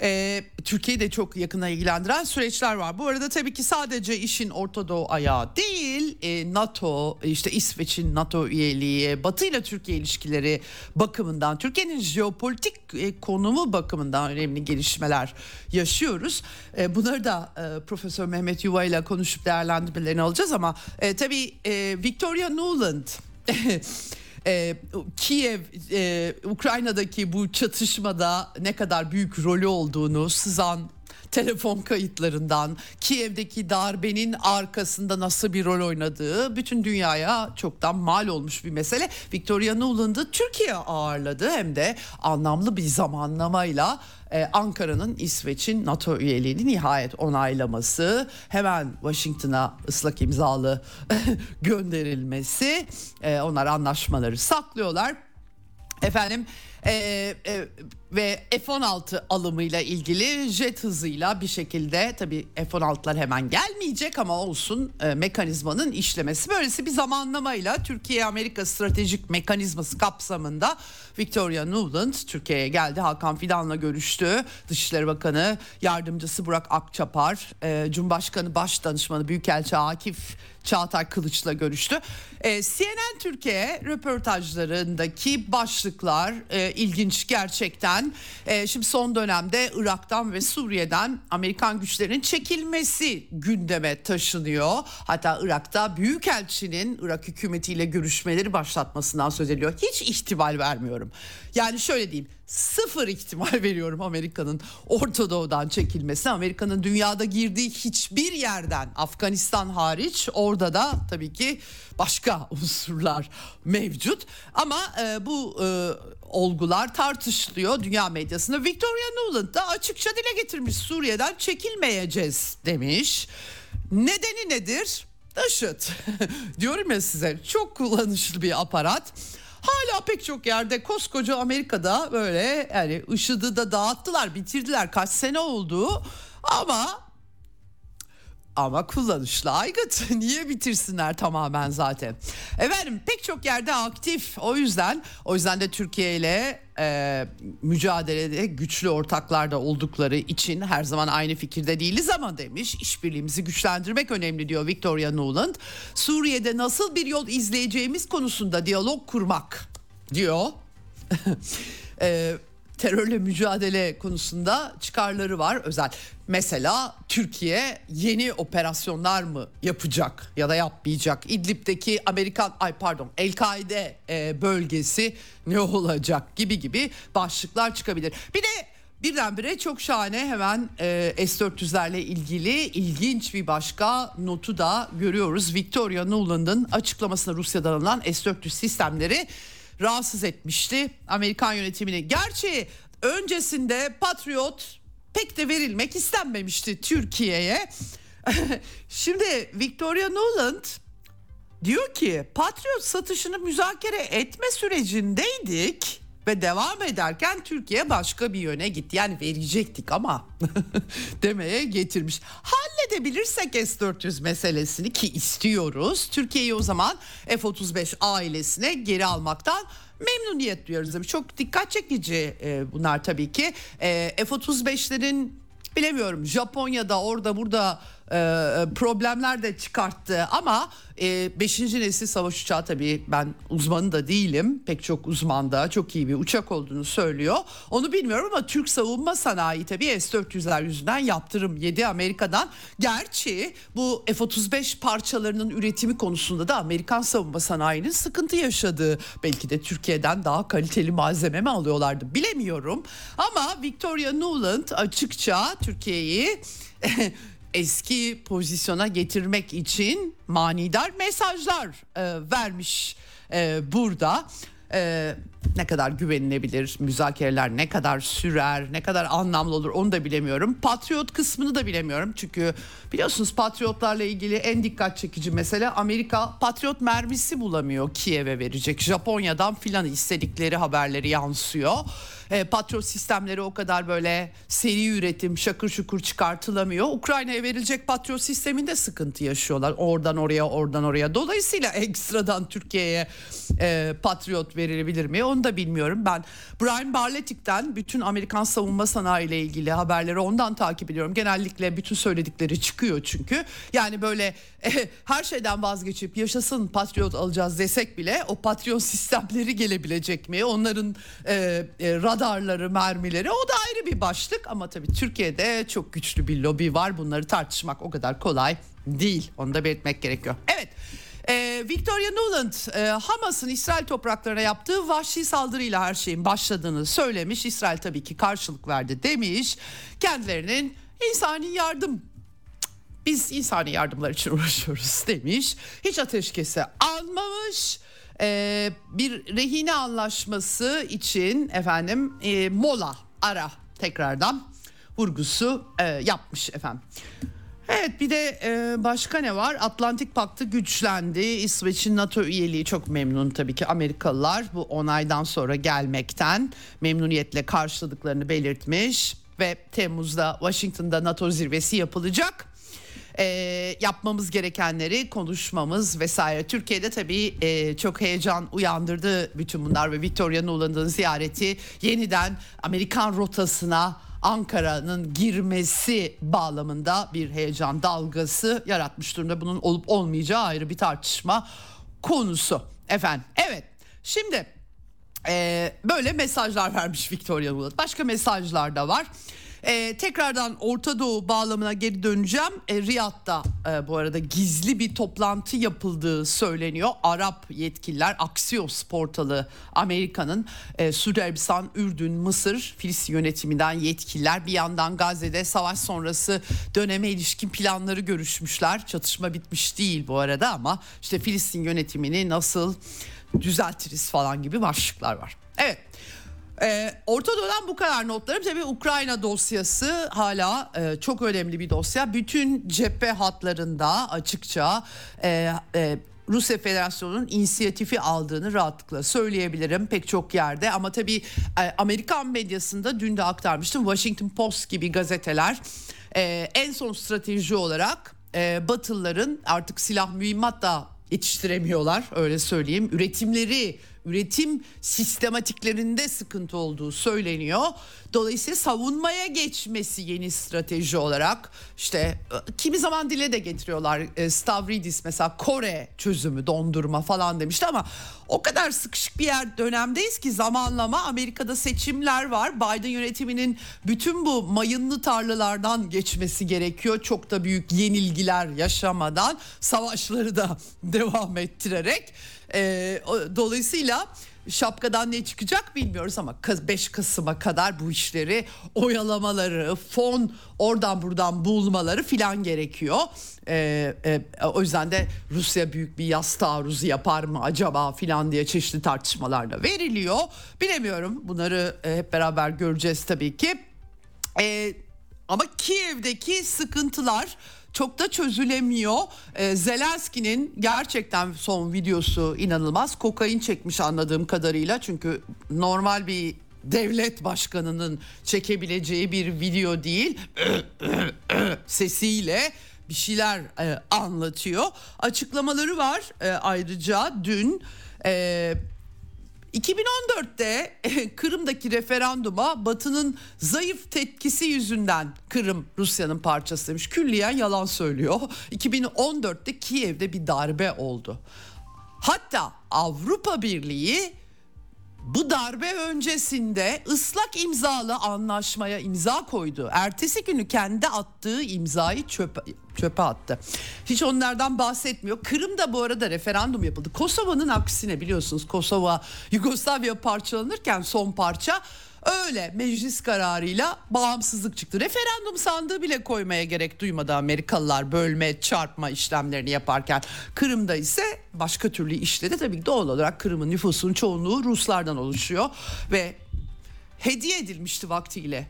[0.03, 2.99] e, Türkiye'yi de çok yakına ilgilendiren süreçler var.
[2.99, 8.49] Bu arada tabii ki sadece işin Orta Doğu ayağı değil e, NATO işte İsveç'in NATO
[8.49, 10.61] üyeliği Batı ile Türkiye ilişkileri
[10.97, 15.35] bakımından Türkiye'nin jeopolitik e, konumu bakımından önemli gelişmeler
[15.73, 16.43] yaşıyoruz.
[16.79, 21.97] E, bunları da e, Profesör Mehmet Yuva ile konuşup değerlendirmelerini alacağız ama e, tabii e,
[22.03, 23.09] Victoria Nuland
[24.47, 24.77] e,
[25.17, 30.91] Kiev e, Ukrayna'daki bu çatışmada ne kadar büyük rolü olduğunu sızan
[31.31, 38.71] telefon kayıtlarından Kiev'deki darbenin arkasında nasıl bir rol oynadığı bütün dünyaya çoktan mal olmuş bir
[38.71, 39.09] mesele.
[39.33, 44.01] Victoria Nuland'ı Türkiye ağırladı hem de anlamlı bir zamanlamayla
[44.33, 50.83] ee, Ankara'nın İsveç'in NATO üyeliğini nihayet onaylaması, hemen Washington'a ıslak imzalı
[51.63, 52.87] gönderilmesi,
[53.23, 55.17] e, onlar anlaşmaları saklıyorlar.
[56.03, 56.47] Efendim
[56.87, 56.93] e,
[57.47, 57.69] e,
[58.13, 65.15] ve F-16 alımıyla ilgili jet hızıyla bir şekilde tabii F-16'lar hemen gelmeyecek ama olsun e,
[65.15, 66.51] mekanizmanın işlemesi.
[66.51, 70.77] Böylesi bir zamanlamayla Türkiye-Amerika stratejik mekanizması kapsamında
[71.19, 73.01] Victoria Nuland Türkiye'ye geldi.
[73.01, 74.45] Hakan Fidan'la görüştü.
[74.69, 82.01] Dışişleri Bakanı Yardımcısı Burak Akçapar, e, Cumhurbaşkanı Baş Danışmanı Büyükelçi Akif Çağatay Kılıç'la görüştü.
[82.41, 87.98] E, CNN Türkiye röportajlarındaki başlıklar e, ilginç gerçekten.
[88.47, 94.73] E, şimdi son dönemde Irak'tan ve Suriye'den Amerikan güçlerinin çekilmesi gündeme taşınıyor.
[94.87, 99.75] Hatta Irak'ta Büyükelçinin Irak hükümetiyle görüşmeleri başlatmasından söz ediliyor.
[99.83, 101.13] Hiç ihtimal vermiyorum.
[101.55, 106.31] Yani şöyle diyeyim sıfır ihtimal veriyorum Amerika'nın Orta Doğu'dan çekilmesi.
[106.31, 111.61] Amerika'nın dünyada girdiği hiçbir yerden Afganistan hariç orada da tabii ki
[111.99, 113.31] başka unsurlar
[113.65, 114.27] mevcut.
[114.55, 115.67] Ama e, bu e,
[116.29, 118.65] olgular tartışılıyor dünya medyasında.
[118.65, 123.29] Victoria Nuland da açıkça dile getirmiş Suriye'den çekilmeyeceğiz demiş.
[123.93, 125.07] Nedeni nedir?
[125.49, 125.83] IŞİD.
[126.61, 129.13] Diyorum ya size çok kullanışlı bir aparat.
[129.61, 136.03] Hala pek çok yerde koskoca Amerika'da böyle yani IŞİD'i da dağıttılar bitirdiler kaç sene oldu
[136.43, 137.08] ama
[138.59, 140.11] ama kullanışlı aygıt.
[140.11, 142.17] Niye bitirsinler tamamen zaten.
[142.59, 144.39] Efendim pek çok yerde aktif.
[144.39, 147.27] O yüzden o yüzden de Türkiye ile e,
[147.63, 154.49] mücadelede güçlü ortaklarda oldukları için her zaman aynı fikirde değiliz ama demiş işbirliğimizi güçlendirmek önemli
[154.49, 155.55] diyor Victoria Nuland.
[155.95, 159.69] Suriye'de nasıl bir yol izleyeceğimiz konusunda diyalog kurmak
[160.15, 160.47] diyor.
[162.03, 162.37] e,
[162.79, 165.91] terörle mücadele konusunda çıkarları var özel.
[166.29, 171.31] Mesela Türkiye yeni operasyonlar mı yapacak ya da yapmayacak?
[171.31, 178.13] İdlib'deki Amerikan ay pardon El-Kaide e, bölgesi ne olacak gibi gibi başlıklar çıkabilir.
[178.35, 178.69] Bir de
[179.03, 185.55] Birdenbire çok şahane hemen e, S-400'lerle ilgili ilginç bir başka notu da görüyoruz.
[185.55, 189.27] Victoria Nuland'ın açıklamasında Rusya'dan alınan S-400 sistemleri
[189.81, 192.09] rahatsız etmişti Amerikan yönetimini.
[192.09, 192.69] Gerçi
[193.03, 194.81] öncesinde Patriot
[195.15, 197.69] pek de verilmek istenmemişti Türkiye'ye.
[198.89, 200.65] Şimdi Victoria Nuland
[201.65, 208.97] diyor ki Patriot satışını müzakere etme sürecindeydik ve devam ederken Türkiye başka bir yöne gitti.
[208.97, 210.27] Yani verecektik ama
[211.23, 212.21] demeye getirmiş.
[212.23, 216.09] Halledebilirsek S-400 meselesini ki istiyoruz.
[216.09, 219.65] Türkiye'yi o zaman F-35 ailesine geri almaktan
[220.01, 221.07] memnuniyet duyuyoruz.
[221.07, 223.55] Çok dikkat çekici e, bunlar tabii ki.
[223.81, 225.33] E, F-35'lerin
[225.77, 227.81] bilemiyorum Japonya'da orada burada
[228.75, 231.61] problemler de çıkarttı ama 5.
[231.61, 234.63] E, nesil savaş uçağı tabii ben uzmanı da değilim.
[234.67, 237.37] Pek çok uzman da çok iyi bir uçak olduğunu söylüyor.
[237.71, 242.49] Onu bilmiyorum ama Türk savunma sanayi tabii S-400'ler yüzünden yaptırım yedi Amerika'dan.
[242.81, 250.25] Gerçi bu F-35 parçalarının üretimi konusunda da Amerikan savunma sanayinin sıkıntı yaşadığı belki de Türkiye'den
[250.25, 252.83] daha kaliteli malzeme mi alıyorlardı bilemiyorum.
[253.19, 256.43] Ama Victoria Nuland açıkça Türkiye'yi
[257.55, 262.97] eski pozisyona getirmek için manidar mesajlar e, vermiş
[263.33, 264.27] e, burada.
[264.73, 265.15] E,
[265.57, 270.59] ne kadar güvenilebilir, müzakereler ne kadar sürer, ne kadar anlamlı olur onu da bilemiyorum.
[270.63, 272.13] Patriot kısmını da bilemiyorum.
[272.17, 272.55] Çünkü
[272.93, 278.83] biliyorsunuz patriotlarla ilgili en dikkat çekici mesele Amerika patriot mermisi bulamıyor Kiev'e verecek.
[278.83, 281.77] Japonya'dan filan istedikleri haberleri yansıyor
[282.31, 286.87] e, patrol sistemleri o kadar böyle seri üretim şakır şukur çıkartılamıyor.
[286.87, 289.75] Ukrayna'ya verilecek patrol sisteminde sıkıntı yaşıyorlar.
[289.77, 291.15] Oradan oraya oradan oraya.
[291.15, 293.09] Dolayısıyla ekstradan Türkiye'ye
[293.61, 295.25] e, patriot verilebilir mi?
[295.25, 296.05] Onu da bilmiyorum.
[296.05, 296.25] Ben
[296.63, 301.15] Brian Barletik'ten bütün Amerikan savunma sanayi ile ilgili haberleri ondan takip ediyorum.
[301.15, 303.45] Genellikle bütün söyledikleri çıkıyor çünkü.
[303.73, 310.29] Yani böyle e, her şeyden vazgeçip yaşasın Patriot alacağız desek bile o Patriot sistemleri gelebilecek
[310.29, 310.45] mi?
[310.45, 316.29] Onların e, e, radarları, mermileri o da ayrı bir başlık ama tabii Türkiye'de çok güçlü
[316.29, 316.99] bir lobi var.
[316.99, 319.31] Bunları tartışmak o kadar kolay değil.
[319.37, 320.35] Onu da belirtmek gerekiyor.
[320.49, 320.69] Evet.
[321.29, 327.47] Ee, Victoria Nuland e, Hamas'ın İsrail topraklarına yaptığı vahşi saldırıyla her şeyin başladığını söylemiş.
[327.47, 329.57] İsrail tabii ki karşılık verdi demiş.
[330.01, 330.75] Kendilerinin
[331.11, 332.03] insani yardım
[333.07, 335.57] biz insani yardımlar için uğraşıyoruz demiş.
[335.85, 337.79] Hiç ateşkese almamış.
[338.21, 344.43] Ee, bir rehine anlaşması için efendim e, mola ara tekrardan
[344.99, 346.81] vurgusu e, yapmış efendim.
[347.69, 349.57] Evet bir de e, başka ne var?
[349.61, 351.21] Atlantik Paktı güçlendi.
[351.21, 359.17] İsveç'in NATO üyeliği çok memnun tabii ki Amerikalılar bu onaydan sonra gelmekten memnuniyetle karşıladıklarını belirtmiş
[359.41, 362.48] ve Temmuz'da Washington'da NATO zirvesi yapılacak.
[363.19, 363.25] E,
[363.81, 366.47] yapmamız gerekenleri konuşmamız vesaire.
[366.47, 374.01] Türkiye'de tabii e, çok heyecan uyandırdı bütün bunlar ve Victoria Nuland'ın ziyareti yeniden Amerikan rotasına
[374.23, 379.41] Ankara'nın girmesi bağlamında bir heyecan dalgası yaratmış durumda.
[379.41, 381.49] Bunun olup olmayacağı ayrı bir tartışma
[382.03, 382.63] konusu.
[382.89, 383.65] Efendim evet
[384.03, 384.47] şimdi
[385.29, 387.73] e, böyle mesajlar vermiş Victoria Nuland.
[387.79, 389.07] Başka mesajlar da var.
[389.63, 392.53] Ee, tekrardan Orta Doğu bağlamına geri döneceğim.
[392.69, 396.91] Ee, Riyad'da e, bu arada gizli bir toplantı yapıldığı söyleniyor.
[397.03, 400.47] Arap yetkililer Axios portalı Amerika'nın
[400.79, 406.43] e, Suudi Arabistan, Ürdün, Mısır, Filistin yönetiminden yetkililer bir yandan Gazze'de savaş sonrası
[406.75, 408.87] döneme ilişkin planları görüşmüşler.
[408.87, 412.75] Çatışma bitmiş değil bu arada ama işte Filistin yönetimini nasıl
[413.41, 415.37] düzeltiriz falan gibi başlıklar var.
[415.59, 415.88] Evet.
[416.63, 418.43] Ee, Orta Doğu'dan bu kadar notlarım.
[418.43, 422.13] Tabii Ukrayna dosyası hala e, çok önemli bir dosya.
[422.13, 424.85] Bütün cephe hatlarında açıkça
[425.23, 430.71] e, e, Rusya Federasyonu'nun inisiyatifi aldığını rahatlıkla söyleyebilirim pek çok yerde.
[430.71, 431.23] Ama tabii
[431.61, 433.85] e, Amerikan medyasında dün de aktarmıştım.
[433.85, 435.61] Washington Post gibi gazeteler
[436.17, 442.89] e, en son strateji olarak e, Batılıların artık silah mühimmat da yetiştiremiyorlar öyle söyleyeyim.
[442.93, 447.67] Üretimleri üretim sistematiklerinde sıkıntı olduğu söyleniyor.
[448.13, 452.21] Dolayısıyla savunmaya geçmesi yeni strateji olarak işte
[452.59, 454.03] kimi zaman dile de getiriyorlar.
[454.17, 457.87] E, Stavridis mesela Kore çözümü dondurma falan demişti ama
[458.29, 462.57] o kadar sıkışık bir yer dönemdeyiz ki zamanlama Amerika'da seçimler var.
[462.57, 467.03] Biden yönetiminin bütün bu mayınlı tarlalardan geçmesi gerekiyor.
[467.03, 472.13] Çok da büyük yenilgiler yaşamadan savaşları da devam ettirerek.
[472.55, 473.01] E,
[473.37, 474.07] dolayısıyla
[474.49, 476.35] şapkadan ne çıkacak bilmiyoruz ama
[476.69, 482.99] 5 Kasım'a kadar bu işleri oyalamaları, fon oradan buradan bulmaları filan gerekiyor.
[483.49, 488.47] Ee, e, o yüzden de Rusya büyük bir yaz taarruzu yapar mı acaba filan diye
[488.47, 490.19] çeşitli tartışmalar da veriliyor.
[490.61, 493.59] Bilemiyorum bunları e, hep beraber göreceğiz tabii ki.
[494.41, 494.75] Ee,
[495.29, 497.37] ama Kiev'deki sıkıntılar
[497.73, 498.99] çok da çözülemiyor.
[499.35, 502.99] Ee, Zelenski'nin gerçekten son videosu inanılmaz.
[502.99, 504.81] Kokain çekmiş anladığım kadarıyla.
[504.81, 510.19] Çünkü normal bir devlet başkanının çekebileceği bir video değil.
[511.67, 512.53] Sesiyle
[512.89, 514.65] bir şeyler e, anlatıyor.
[514.99, 517.63] Açıklamaları var e, ayrıca dün...
[518.05, 518.55] E,
[519.55, 520.75] 2014'te
[521.17, 526.89] Kırım'daki referanduma Batı'nın zayıf tepkisi yüzünden Kırım Rusya'nın parçası demiş.
[526.89, 528.21] Külliyen yalan söylüyor.
[528.53, 531.21] 2014'te Kiev'de bir darbe oldu.
[532.01, 534.18] Hatta Avrupa Birliği
[535.15, 539.69] bu darbe öncesinde ıslak imzalı anlaşmaya imza koydu.
[539.73, 542.41] Ertesi günü kendi attığı imzayı çöpe,
[542.77, 543.39] çöpe attı.
[543.85, 545.23] Hiç onlardan bahsetmiyor.
[545.23, 546.93] Kırım'da bu arada referandum yapıldı.
[546.93, 551.61] Kosova'nın aksine biliyorsunuz Kosova Yugoslavya parçalanırken son parça
[552.03, 554.81] Öyle meclis kararıyla bağımsızlık çıktı.
[554.81, 560.03] Referandum sandığı bile koymaya gerek duymadı Amerikalılar bölme çarpma işlemlerini yaparken.
[560.35, 561.03] Kırım'da ise
[561.35, 562.37] başka türlü işledi.
[562.37, 565.51] Tabii doğal olarak Kırım'ın nüfusunun çoğunluğu Ruslardan oluşuyor
[565.93, 566.15] ve
[566.99, 568.47] hediye edilmişti vaktiyle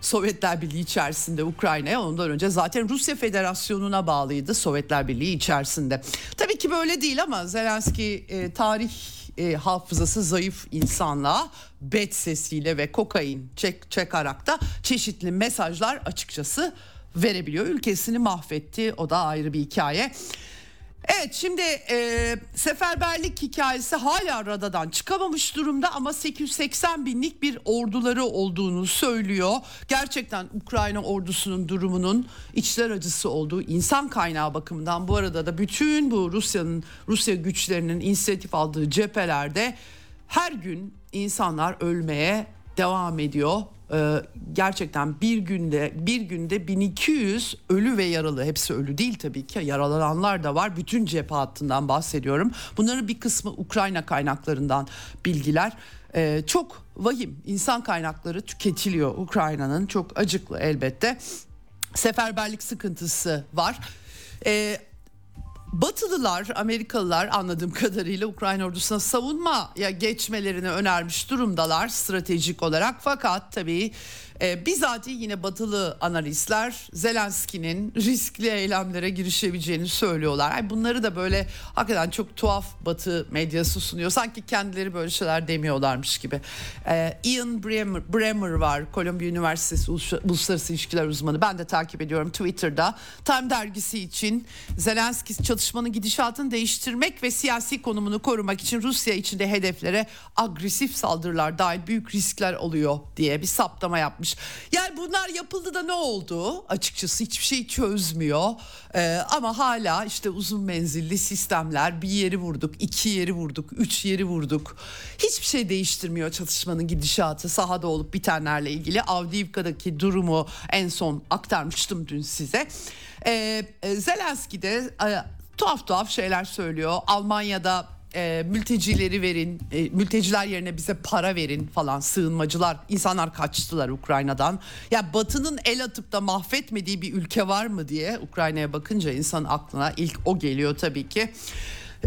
[0.00, 6.02] Sovyetler Birliği içerisinde Ukrayna'ya ondan önce zaten Rusya Federasyonu'na bağlıydı Sovyetler Birliği içerisinde.
[6.36, 8.90] Tabii ki böyle değil ama Zelenski e, tarih
[9.38, 16.74] e, hafızası zayıf insanlığa bet sesiyle ve kokain çek, çekarak da çeşitli mesajlar açıkçası
[17.16, 17.66] verebiliyor.
[17.66, 20.12] Ülkesini mahvetti o da ayrı bir hikaye.
[21.08, 28.86] Evet şimdi e, seferberlik hikayesi hala radadan çıkamamış durumda ama 880 binlik bir orduları olduğunu
[28.86, 29.52] söylüyor.
[29.88, 36.32] Gerçekten Ukrayna ordusunun durumunun içler acısı olduğu insan kaynağı bakımından bu arada da bütün bu
[36.32, 39.74] Rusya'nın Rusya güçlerinin inisiyatif aldığı cephelerde
[40.28, 42.46] her gün insanlar ölmeye
[42.78, 43.62] devam ediyor.
[43.92, 48.44] Ee, gerçekten bir günde bir günde 1200 ölü ve yaralı.
[48.44, 49.60] Hepsi ölü değil tabii ki.
[49.64, 50.76] Yaralananlar da var.
[50.76, 52.50] Bütün cephe hattından bahsediyorum.
[52.76, 54.88] Bunların bir kısmı Ukrayna kaynaklarından
[55.24, 55.72] bilgiler.
[56.14, 59.86] Ee, çok vahim insan kaynakları tüketiliyor Ukrayna'nın.
[59.86, 61.18] Çok acıklı elbette.
[61.94, 63.78] Seferberlik sıkıntısı var.
[64.46, 64.78] Ee,
[65.72, 72.96] Batılılar, Amerikalılar anladığım kadarıyla Ukrayna ordusuna savunmaya geçmelerini önermiş durumdalar stratejik olarak.
[73.00, 73.92] Fakat tabii
[74.42, 80.50] e, bizatihi yine batılı analistler Zelenski'nin riskli eylemlere girişebileceğini söylüyorlar.
[80.56, 84.10] Yani bunları da böyle hakikaten çok tuhaf batı medyası sunuyor.
[84.10, 86.40] Sanki kendileri böyle şeyler demiyorlarmış gibi.
[86.86, 88.82] E, Ian Bremer, Bremer var.
[88.94, 91.40] Columbia Üniversitesi Uluslararası İlişkiler uzmanı.
[91.40, 92.98] Ben de takip ediyorum Twitter'da.
[93.24, 94.46] Time dergisi için
[94.78, 101.86] Zelenski çatışmanın gidişatını değiştirmek ve siyasi konumunu korumak için Rusya içinde hedeflere agresif saldırılar dahil
[101.86, 104.27] büyük riskler oluyor diye bir saptama yapmış.
[104.72, 106.64] Yani bunlar yapıldı da ne oldu?
[106.68, 108.50] Açıkçası hiçbir şey çözmüyor.
[108.94, 114.24] Ee, ama hala işte uzun menzilli sistemler bir yeri vurduk, iki yeri vurduk, üç yeri
[114.24, 114.76] vurduk.
[115.18, 119.02] Hiçbir şey değiştirmiyor çatışmanın gidişatı sahada olup bitenlerle ilgili.
[119.02, 122.68] Avdiivka'daki durumu en son aktarmıştım dün size.
[123.26, 125.24] Ee, Zelenski de e,
[125.56, 127.00] tuhaf tuhaf şeyler söylüyor.
[127.06, 134.60] Almanya'da e, mültecileri verin, e, mülteciler yerine bize para verin falan sığınmacılar, insanlar kaçtılar Ukrayna'dan.
[134.90, 139.92] Ya Batı'nın el atıp da mahvetmediği bir ülke var mı diye Ukrayna'ya bakınca insan aklına
[139.96, 141.32] ilk o geliyor tabii ki.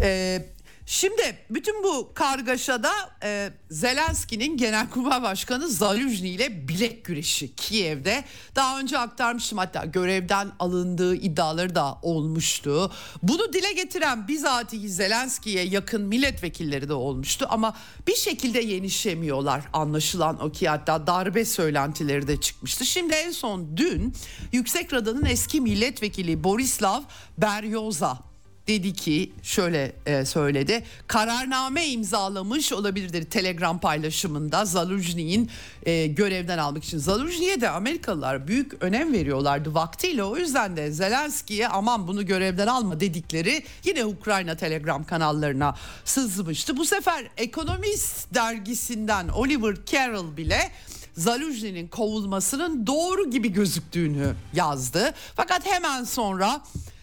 [0.02, 0.42] E,
[0.86, 2.90] Şimdi bütün bu kargaşada
[3.22, 8.24] e, Zelenski'nin Genelkurmay Başkanı Zaluzny ile bilek güreşi Kiev'de
[8.56, 12.92] daha önce aktarmıştım hatta görevden alındığı iddiaları da olmuştu.
[13.22, 20.52] Bunu dile getiren bizatihi Zelenski'ye yakın milletvekilleri de olmuştu ama bir şekilde yenişemiyorlar anlaşılan o
[20.52, 22.86] ki hatta darbe söylentileri de çıkmıştı.
[22.86, 24.14] Şimdi en son dün
[24.52, 27.02] Yüksek Rada'nın eski milletvekili Borislav
[27.38, 28.31] Beryoza
[28.68, 30.84] dedi ki şöyle e, söyledi.
[31.06, 35.50] Kararname imzalamış olabilir telegram paylaşımında Zaluzny'in
[35.86, 36.98] e, görevden almak için.
[36.98, 40.24] Zaluzny'ye de Amerikalılar büyük önem veriyorlardı vaktiyle.
[40.24, 46.76] O yüzden de Zelenski'ye aman bunu görevden alma dedikleri yine Ukrayna telegram kanallarına sızmıştı.
[46.76, 50.70] Bu sefer Ekonomist dergisinden Oliver Carroll bile
[51.16, 55.14] Zaluzny'nin kovulmasının doğru gibi gözüktüğünü yazdı.
[55.36, 56.60] Fakat hemen sonra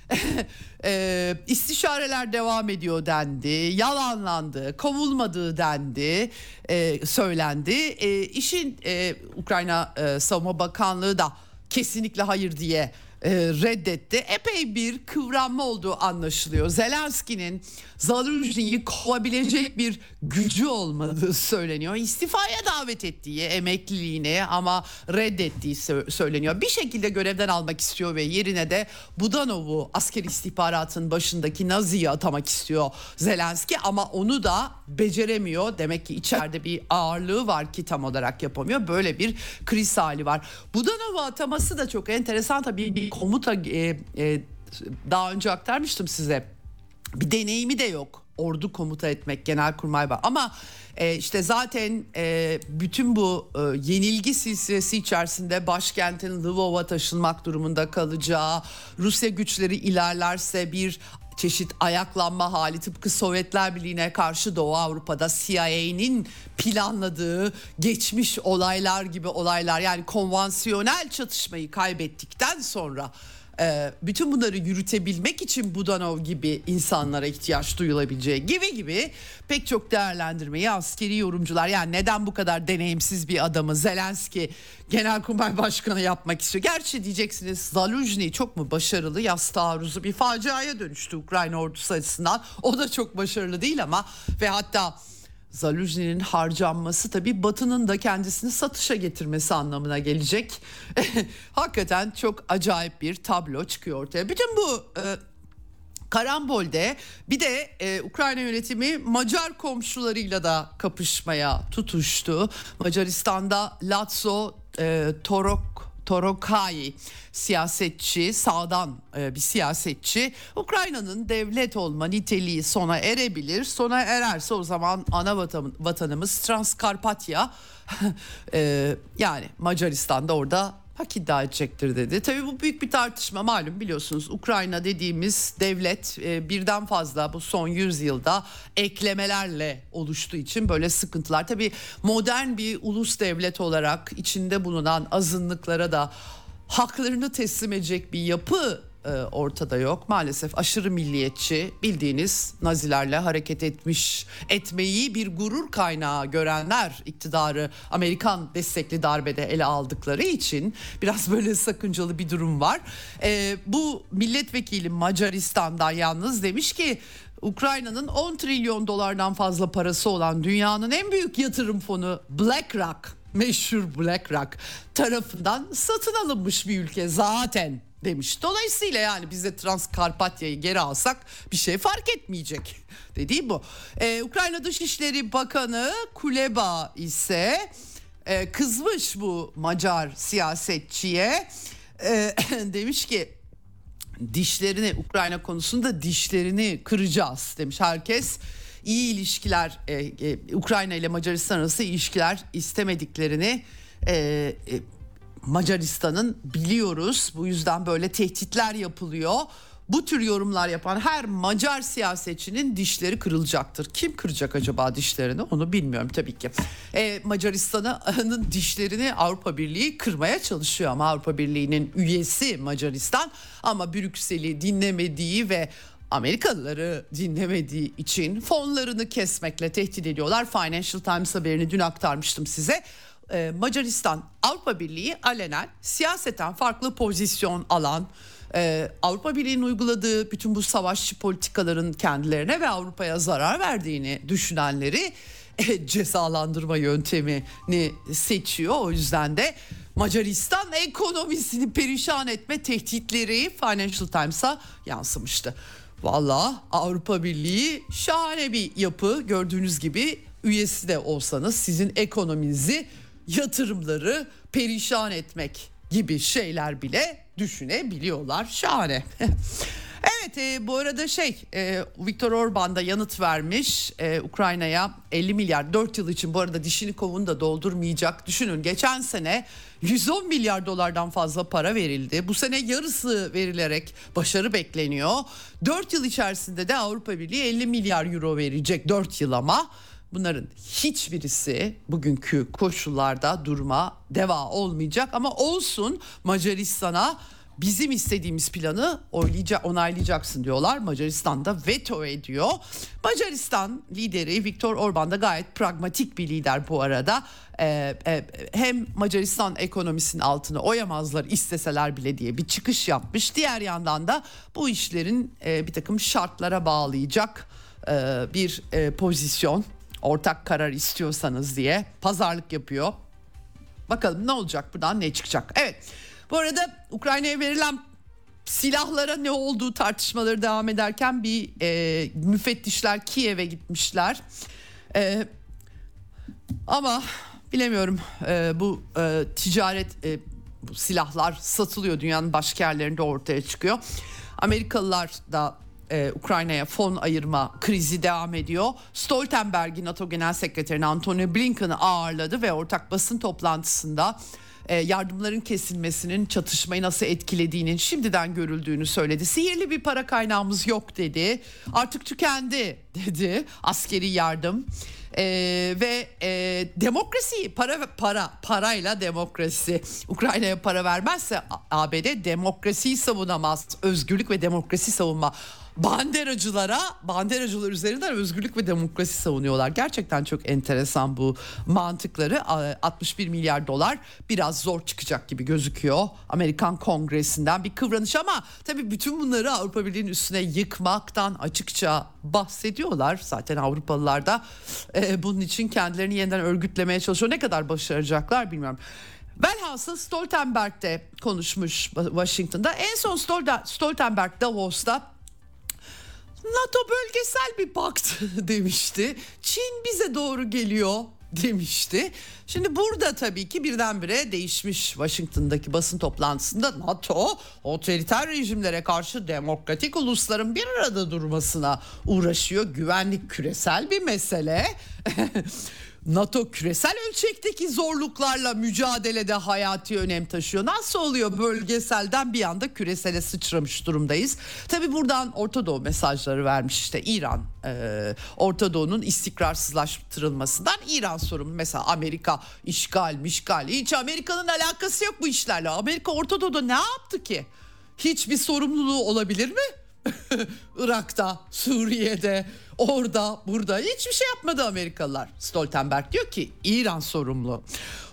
[0.85, 6.31] e, istişareler devam ediyor dendi, yalanlandı, kovulmadığı dendi,
[6.69, 7.71] e, söylendi.
[7.71, 11.33] E, işin e, Ukrayna e, Savunma Bakanlığı da
[11.69, 12.91] kesinlikle hayır diye
[13.21, 14.17] e, reddetti.
[14.17, 16.69] Epey bir kıvranma olduğu anlaşılıyor.
[16.69, 17.61] Zelenski'nin
[17.97, 21.95] Zaluzny'yi kovabilecek bir gücü olmadığı söyleniyor.
[21.95, 25.75] İstifaya davet ettiği emekliliğine ama reddettiği
[26.09, 26.61] söyleniyor.
[26.61, 32.91] Bir şekilde görevden almak istiyor ve yerine de Budanov'u asker istihbaratın başındaki Nazi'yi atamak istiyor
[33.17, 35.77] Zelenski ama onu da beceremiyor.
[35.77, 38.87] Demek ki içeride bir ağırlığı var ki tam olarak yapamıyor.
[38.87, 40.47] Böyle bir kriz hali var.
[40.73, 44.41] Budanov'u ataması da çok enteresan tabii komuta e, e,
[45.11, 46.45] daha önce aktarmıştım size.
[47.15, 50.51] Bir deneyimi de yok ordu komuta etmek genelkurmay var ama
[50.97, 53.59] e, işte zaten e, bütün bu e,
[53.91, 58.61] yenilgi silsilesi içerisinde başkentin Lvov'a taşınmak durumunda kalacağı
[58.99, 60.99] Rusya güçleri ilerlerse bir
[61.39, 62.79] çeşit ayaklanma hali.
[62.79, 69.79] Tıpkı Sovyetler Birliği'ne karşı Doğu Avrupa'da CIA'nin planladığı geçmiş olaylar gibi olaylar.
[69.79, 73.11] Yani konvansiyonel çatışmayı kaybettikten sonra
[73.59, 79.11] e, bütün bunları yürütebilmek için Budanov gibi insanlara ihtiyaç duyulabileceği gibi gibi
[79.47, 84.49] pek çok değerlendirmeyi askeri yorumcular yani neden bu kadar deneyimsiz bir adamı Zelenski
[84.89, 86.63] Genelkurmay Başkanı yapmak istiyor.
[86.63, 92.43] Gerçi diyeceksiniz Zaluzny çok mu başarılı yaz taarruzu bir faciaya dönüştü Ukrayna ordusu açısından.
[92.61, 94.05] O da çok başarılı değil ama
[94.41, 94.95] ve hatta
[95.51, 100.61] Zaluzny'nin harcanması tabii Batı'nın da kendisini satışa getirmesi anlamına gelecek.
[101.53, 104.29] Hakikaten çok acayip bir tablo çıkıyor ortaya.
[104.29, 105.03] Bütün bu e,
[106.09, 106.97] karambolde
[107.29, 112.49] bir de e, Ukrayna yönetimi Macar komşularıyla da kapışmaya tutuştu.
[112.79, 116.93] Macaristan'da Lazio, e, Torok Torokai
[117.31, 120.33] siyasetçi, sağdan e, bir siyasetçi.
[120.55, 123.63] Ukrayna'nın devlet olma niteliği sona erebilir.
[123.63, 127.51] Sona ererse o zaman ana vatan, vatanımız Transkarpatya
[128.53, 132.21] e, yani Macaristan'da orada hak iddia edecektir dedi.
[132.21, 134.29] Tabii bu büyük bir tartışma malum biliyorsunuz.
[134.29, 138.45] Ukrayna dediğimiz devlet e, birden fazla bu son 100 yılda
[138.77, 141.47] eklemelerle oluştuğu için böyle sıkıntılar.
[141.47, 141.71] Tabii
[142.03, 146.11] modern bir ulus devlet olarak içinde bulunan azınlıklara da
[146.67, 150.09] haklarını teslim edecek bir yapı e, ortada yok.
[150.09, 159.03] Maalesef aşırı milliyetçi bildiğiniz nazilerle hareket etmiş etmeyi bir gurur kaynağı görenler iktidarı Amerikan destekli
[159.03, 162.81] darbede ele aldıkları için biraz böyle sakıncalı bir durum var.
[163.23, 166.99] E, bu milletvekili Macaristan'dan yalnız demiş ki
[167.41, 174.57] Ukrayna'nın 10 trilyon dolardan fazla parası olan dünyanın en büyük yatırım fonu BlackRock meşhur BlackRock
[174.93, 178.41] tarafından satın alınmış bir ülke zaten demiş.
[178.41, 181.17] Dolayısıyla yani biz de Transkarpatya'yı geri alsak
[181.51, 182.75] bir şey fark etmeyecek
[183.15, 183.63] dediği bu.
[183.97, 187.71] Ee, Ukrayna Dışişleri Bakanı Kuleba ise
[188.25, 191.47] e, kızmış bu Macar siyasetçiye.
[192.03, 192.35] E,
[192.73, 193.29] demiş ki
[194.33, 198.37] dişlerini Ukrayna konusunda dişlerini kıracağız demiş herkes
[198.83, 203.63] iyi ilişkiler e, e, Ukrayna ile Macaristan arası ilişkiler istemediklerini
[204.07, 204.55] e, e,
[205.45, 207.33] Macaristan'ın biliyoruz.
[207.35, 209.33] Bu yüzden böyle tehditler yapılıyor.
[209.89, 213.85] Bu tür yorumlar yapan her Macar siyasetçinin dişleri kırılacaktır.
[213.85, 216.51] Kim kıracak acaba dişlerini onu bilmiyorum tabii ki.
[216.93, 223.31] E, Macaristan'ın dişlerini Avrupa Birliği kırmaya çalışıyor ama Avrupa Birliği'nin üyesi Macaristan
[223.63, 225.69] ama Brüksel'i dinlemediği ve
[226.11, 230.45] Amerikalıları dinlemediği için fonlarını kesmekle tehdit ediyorlar.
[230.51, 232.83] Financial Times haberini dün aktarmıştım size.
[233.31, 238.07] Ee, Macaristan Avrupa Birliği alenen siyaseten farklı pozisyon alan
[238.55, 245.13] e, Avrupa Birliği'nin uyguladığı bütün bu savaşçı politikaların kendilerine ve Avrupa'ya zarar verdiğini düşünenleri
[245.57, 248.75] e, cezalandırma yöntemini seçiyor.
[248.79, 249.55] O yüzden de
[249.95, 255.55] Macaristan ekonomisini perişan etme tehditleri Financial Times'a yansımıştı.
[256.03, 262.87] Valla Avrupa Birliği şahane bir yapı gördüğünüz gibi üyesi de olsanız sizin ekonominizi
[263.37, 268.45] yatırımları perişan etmek gibi şeyler bile düşünebiliyorlar.
[268.45, 269.03] Şahane.
[270.03, 275.73] Evet e, bu arada şey e, Viktor Orban da yanıt vermiş e, Ukrayna'ya 50 milyar
[275.73, 278.27] 4 yıl için bu arada dişini kovunu da doldurmayacak.
[278.27, 279.45] Düşünün geçen sene
[279.81, 282.27] 110 milyar dolardan fazla para verildi.
[282.27, 285.13] Bu sene yarısı verilerek başarı bekleniyor.
[285.65, 289.71] 4 yıl içerisinde de Avrupa Birliği 50 milyar euro verecek 4 yıl ama.
[290.13, 297.19] Bunların hiçbirisi bugünkü koşullarda durma deva olmayacak ama olsun Macaristan'a
[297.61, 298.99] bizim istediğimiz planı
[299.63, 300.77] onaylayacaksın diyorlar.
[300.77, 302.49] Macaristan da veto ediyor.
[303.03, 307.23] Macaristan lideri Viktor Orban da gayet pragmatik bir lider bu arada.
[307.59, 313.35] Ee, e, hem Macaristan ekonomisinin altını oyamazlar isteseler bile diye bir çıkış yapmış.
[313.35, 314.23] Diğer yandan da
[314.55, 317.47] bu işlerin e, bir takım şartlara bağlayacak
[317.87, 319.65] e, bir e, pozisyon
[320.01, 322.93] ortak karar istiyorsanız diye pazarlık yapıyor.
[323.89, 325.53] Bakalım ne olacak buradan ne çıkacak.
[325.55, 325.75] Evet
[326.31, 327.79] bu arada Ukrayna'ya verilen
[328.45, 334.21] silahlara ne olduğu tartışmaları devam ederken bir e, müfettişler Kiev'e gitmişler.
[334.95, 335.27] E,
[336.67, 337.03] ama
[337.53, 340.19] bilemiyorum e, bu e, ticaret e,
[340.63, 343.77] bu silahlar satılıyor dünyanın başka yerlerinde ortaya çıkıyor.
[344.37, 345.57] Amerikalılar da
[345.91, 348.69] e, Ukrayna'ya fon ayırma krizi devam ediyor.
[348.93, 354.19] Stoltenberg'in NATO Genel Sekreteri Antony Blinken'ı ağırladı ve ortak basın toplantısında
[354.69, 359.25] e, yardımların kesilmesinin çatışmayı nasıl etkilediğinin şimdiden görüldüğünü söyledi.
[359.25, 361.41] Sihirli bir para kaynağımız yok dedi.
[361.73, 364.65] Artık tükendi dedi askeri yardım.
[365.17, 366.29] Ee, ve e,
[366.77, 375.33] demokrasi para para parayla demokrasi Ukrayna'ya para vermezse ABD demokrasiyi savunamaz özgürlük ve demokrasi savunma
[375.83, 379.67] banderacılara, banderacılar üzerinden özgürlük ve demokrasi savunuyorlar.
[379.67, 382.43] Gerçekten çok enteresan bu mantıkları.
[382.81, 383.99] 61 milyar dolar
[384.29, 386.07] biraz zor çıkacak gibi gözüküyor.
[386.29, 393.19] Amerikan Kongresi'nden bir kıvranış ama tabii bütün bunları Avrupa Birliği'nin üstüne yıkmaktan açıkça bahsediyorlar.
[393.23, 394.45] Zaten Avrupalılar da
[394.95, 397.31] e, bunun için kendilerini yeniden örgütlemeye çalışıyor.
[397.31, 398.79] Ne kadar başaracaklar bilmiyorum.
[399.43, 402.71] Velhasıl Stoltenberg'de konuşmuş Washington'da.
[402.71, 403.15] En son
[403.65, 405.18] Stoltenberg Davos'ta
[406.53, 409.15] NATO bölgesel bir pakt demişti.
[409.41, 412.11] Çin bize doğru geliyor demişti.
[412.47, 420.55] Şimdi burada tabii ki birdenbire değişmiş Washington'daki basın toplantısında NATO otoriter rejimlere karşı demokratik ulusların
[420.55, 422.63] bir arada durmasına uğraşıyor.
[422.63, 424.65] Güvenlik küresel bir mesele.
[426.05, 430.65] NATO küresel ölçekteki zorluklarla mücadelede hayati önem taşıyor.
[430.65, 434.37] Nasıl oluyor bölgeselden bir anda küresele sıçramış durumdayız.
[434.67, 441.53] Tabi buradan Orta Doğu mesajları vermiş işte İran e, Orta Doğu'nun istikrarsızlaştırılmasından İran sorumlu.
[441.53, 445.69] Mesela Amerika işgal mişgal hiç Amerika'nın alakası yok bu işlerle.
[445.69, 447.45] Amerika Orta Doğu'da ne yaptı ki?
[447.97, 449.79] Hiçbir sorumluluğu olabilir mi?
[450.77, 452.45] Irak'ta, Suriye'de,
[452.79, 455.29] orada, burada hiçbir şey yapmadı Amerikalılar.
[455.39, 457.63] Stoltenberg diyor ki İran sorumlu.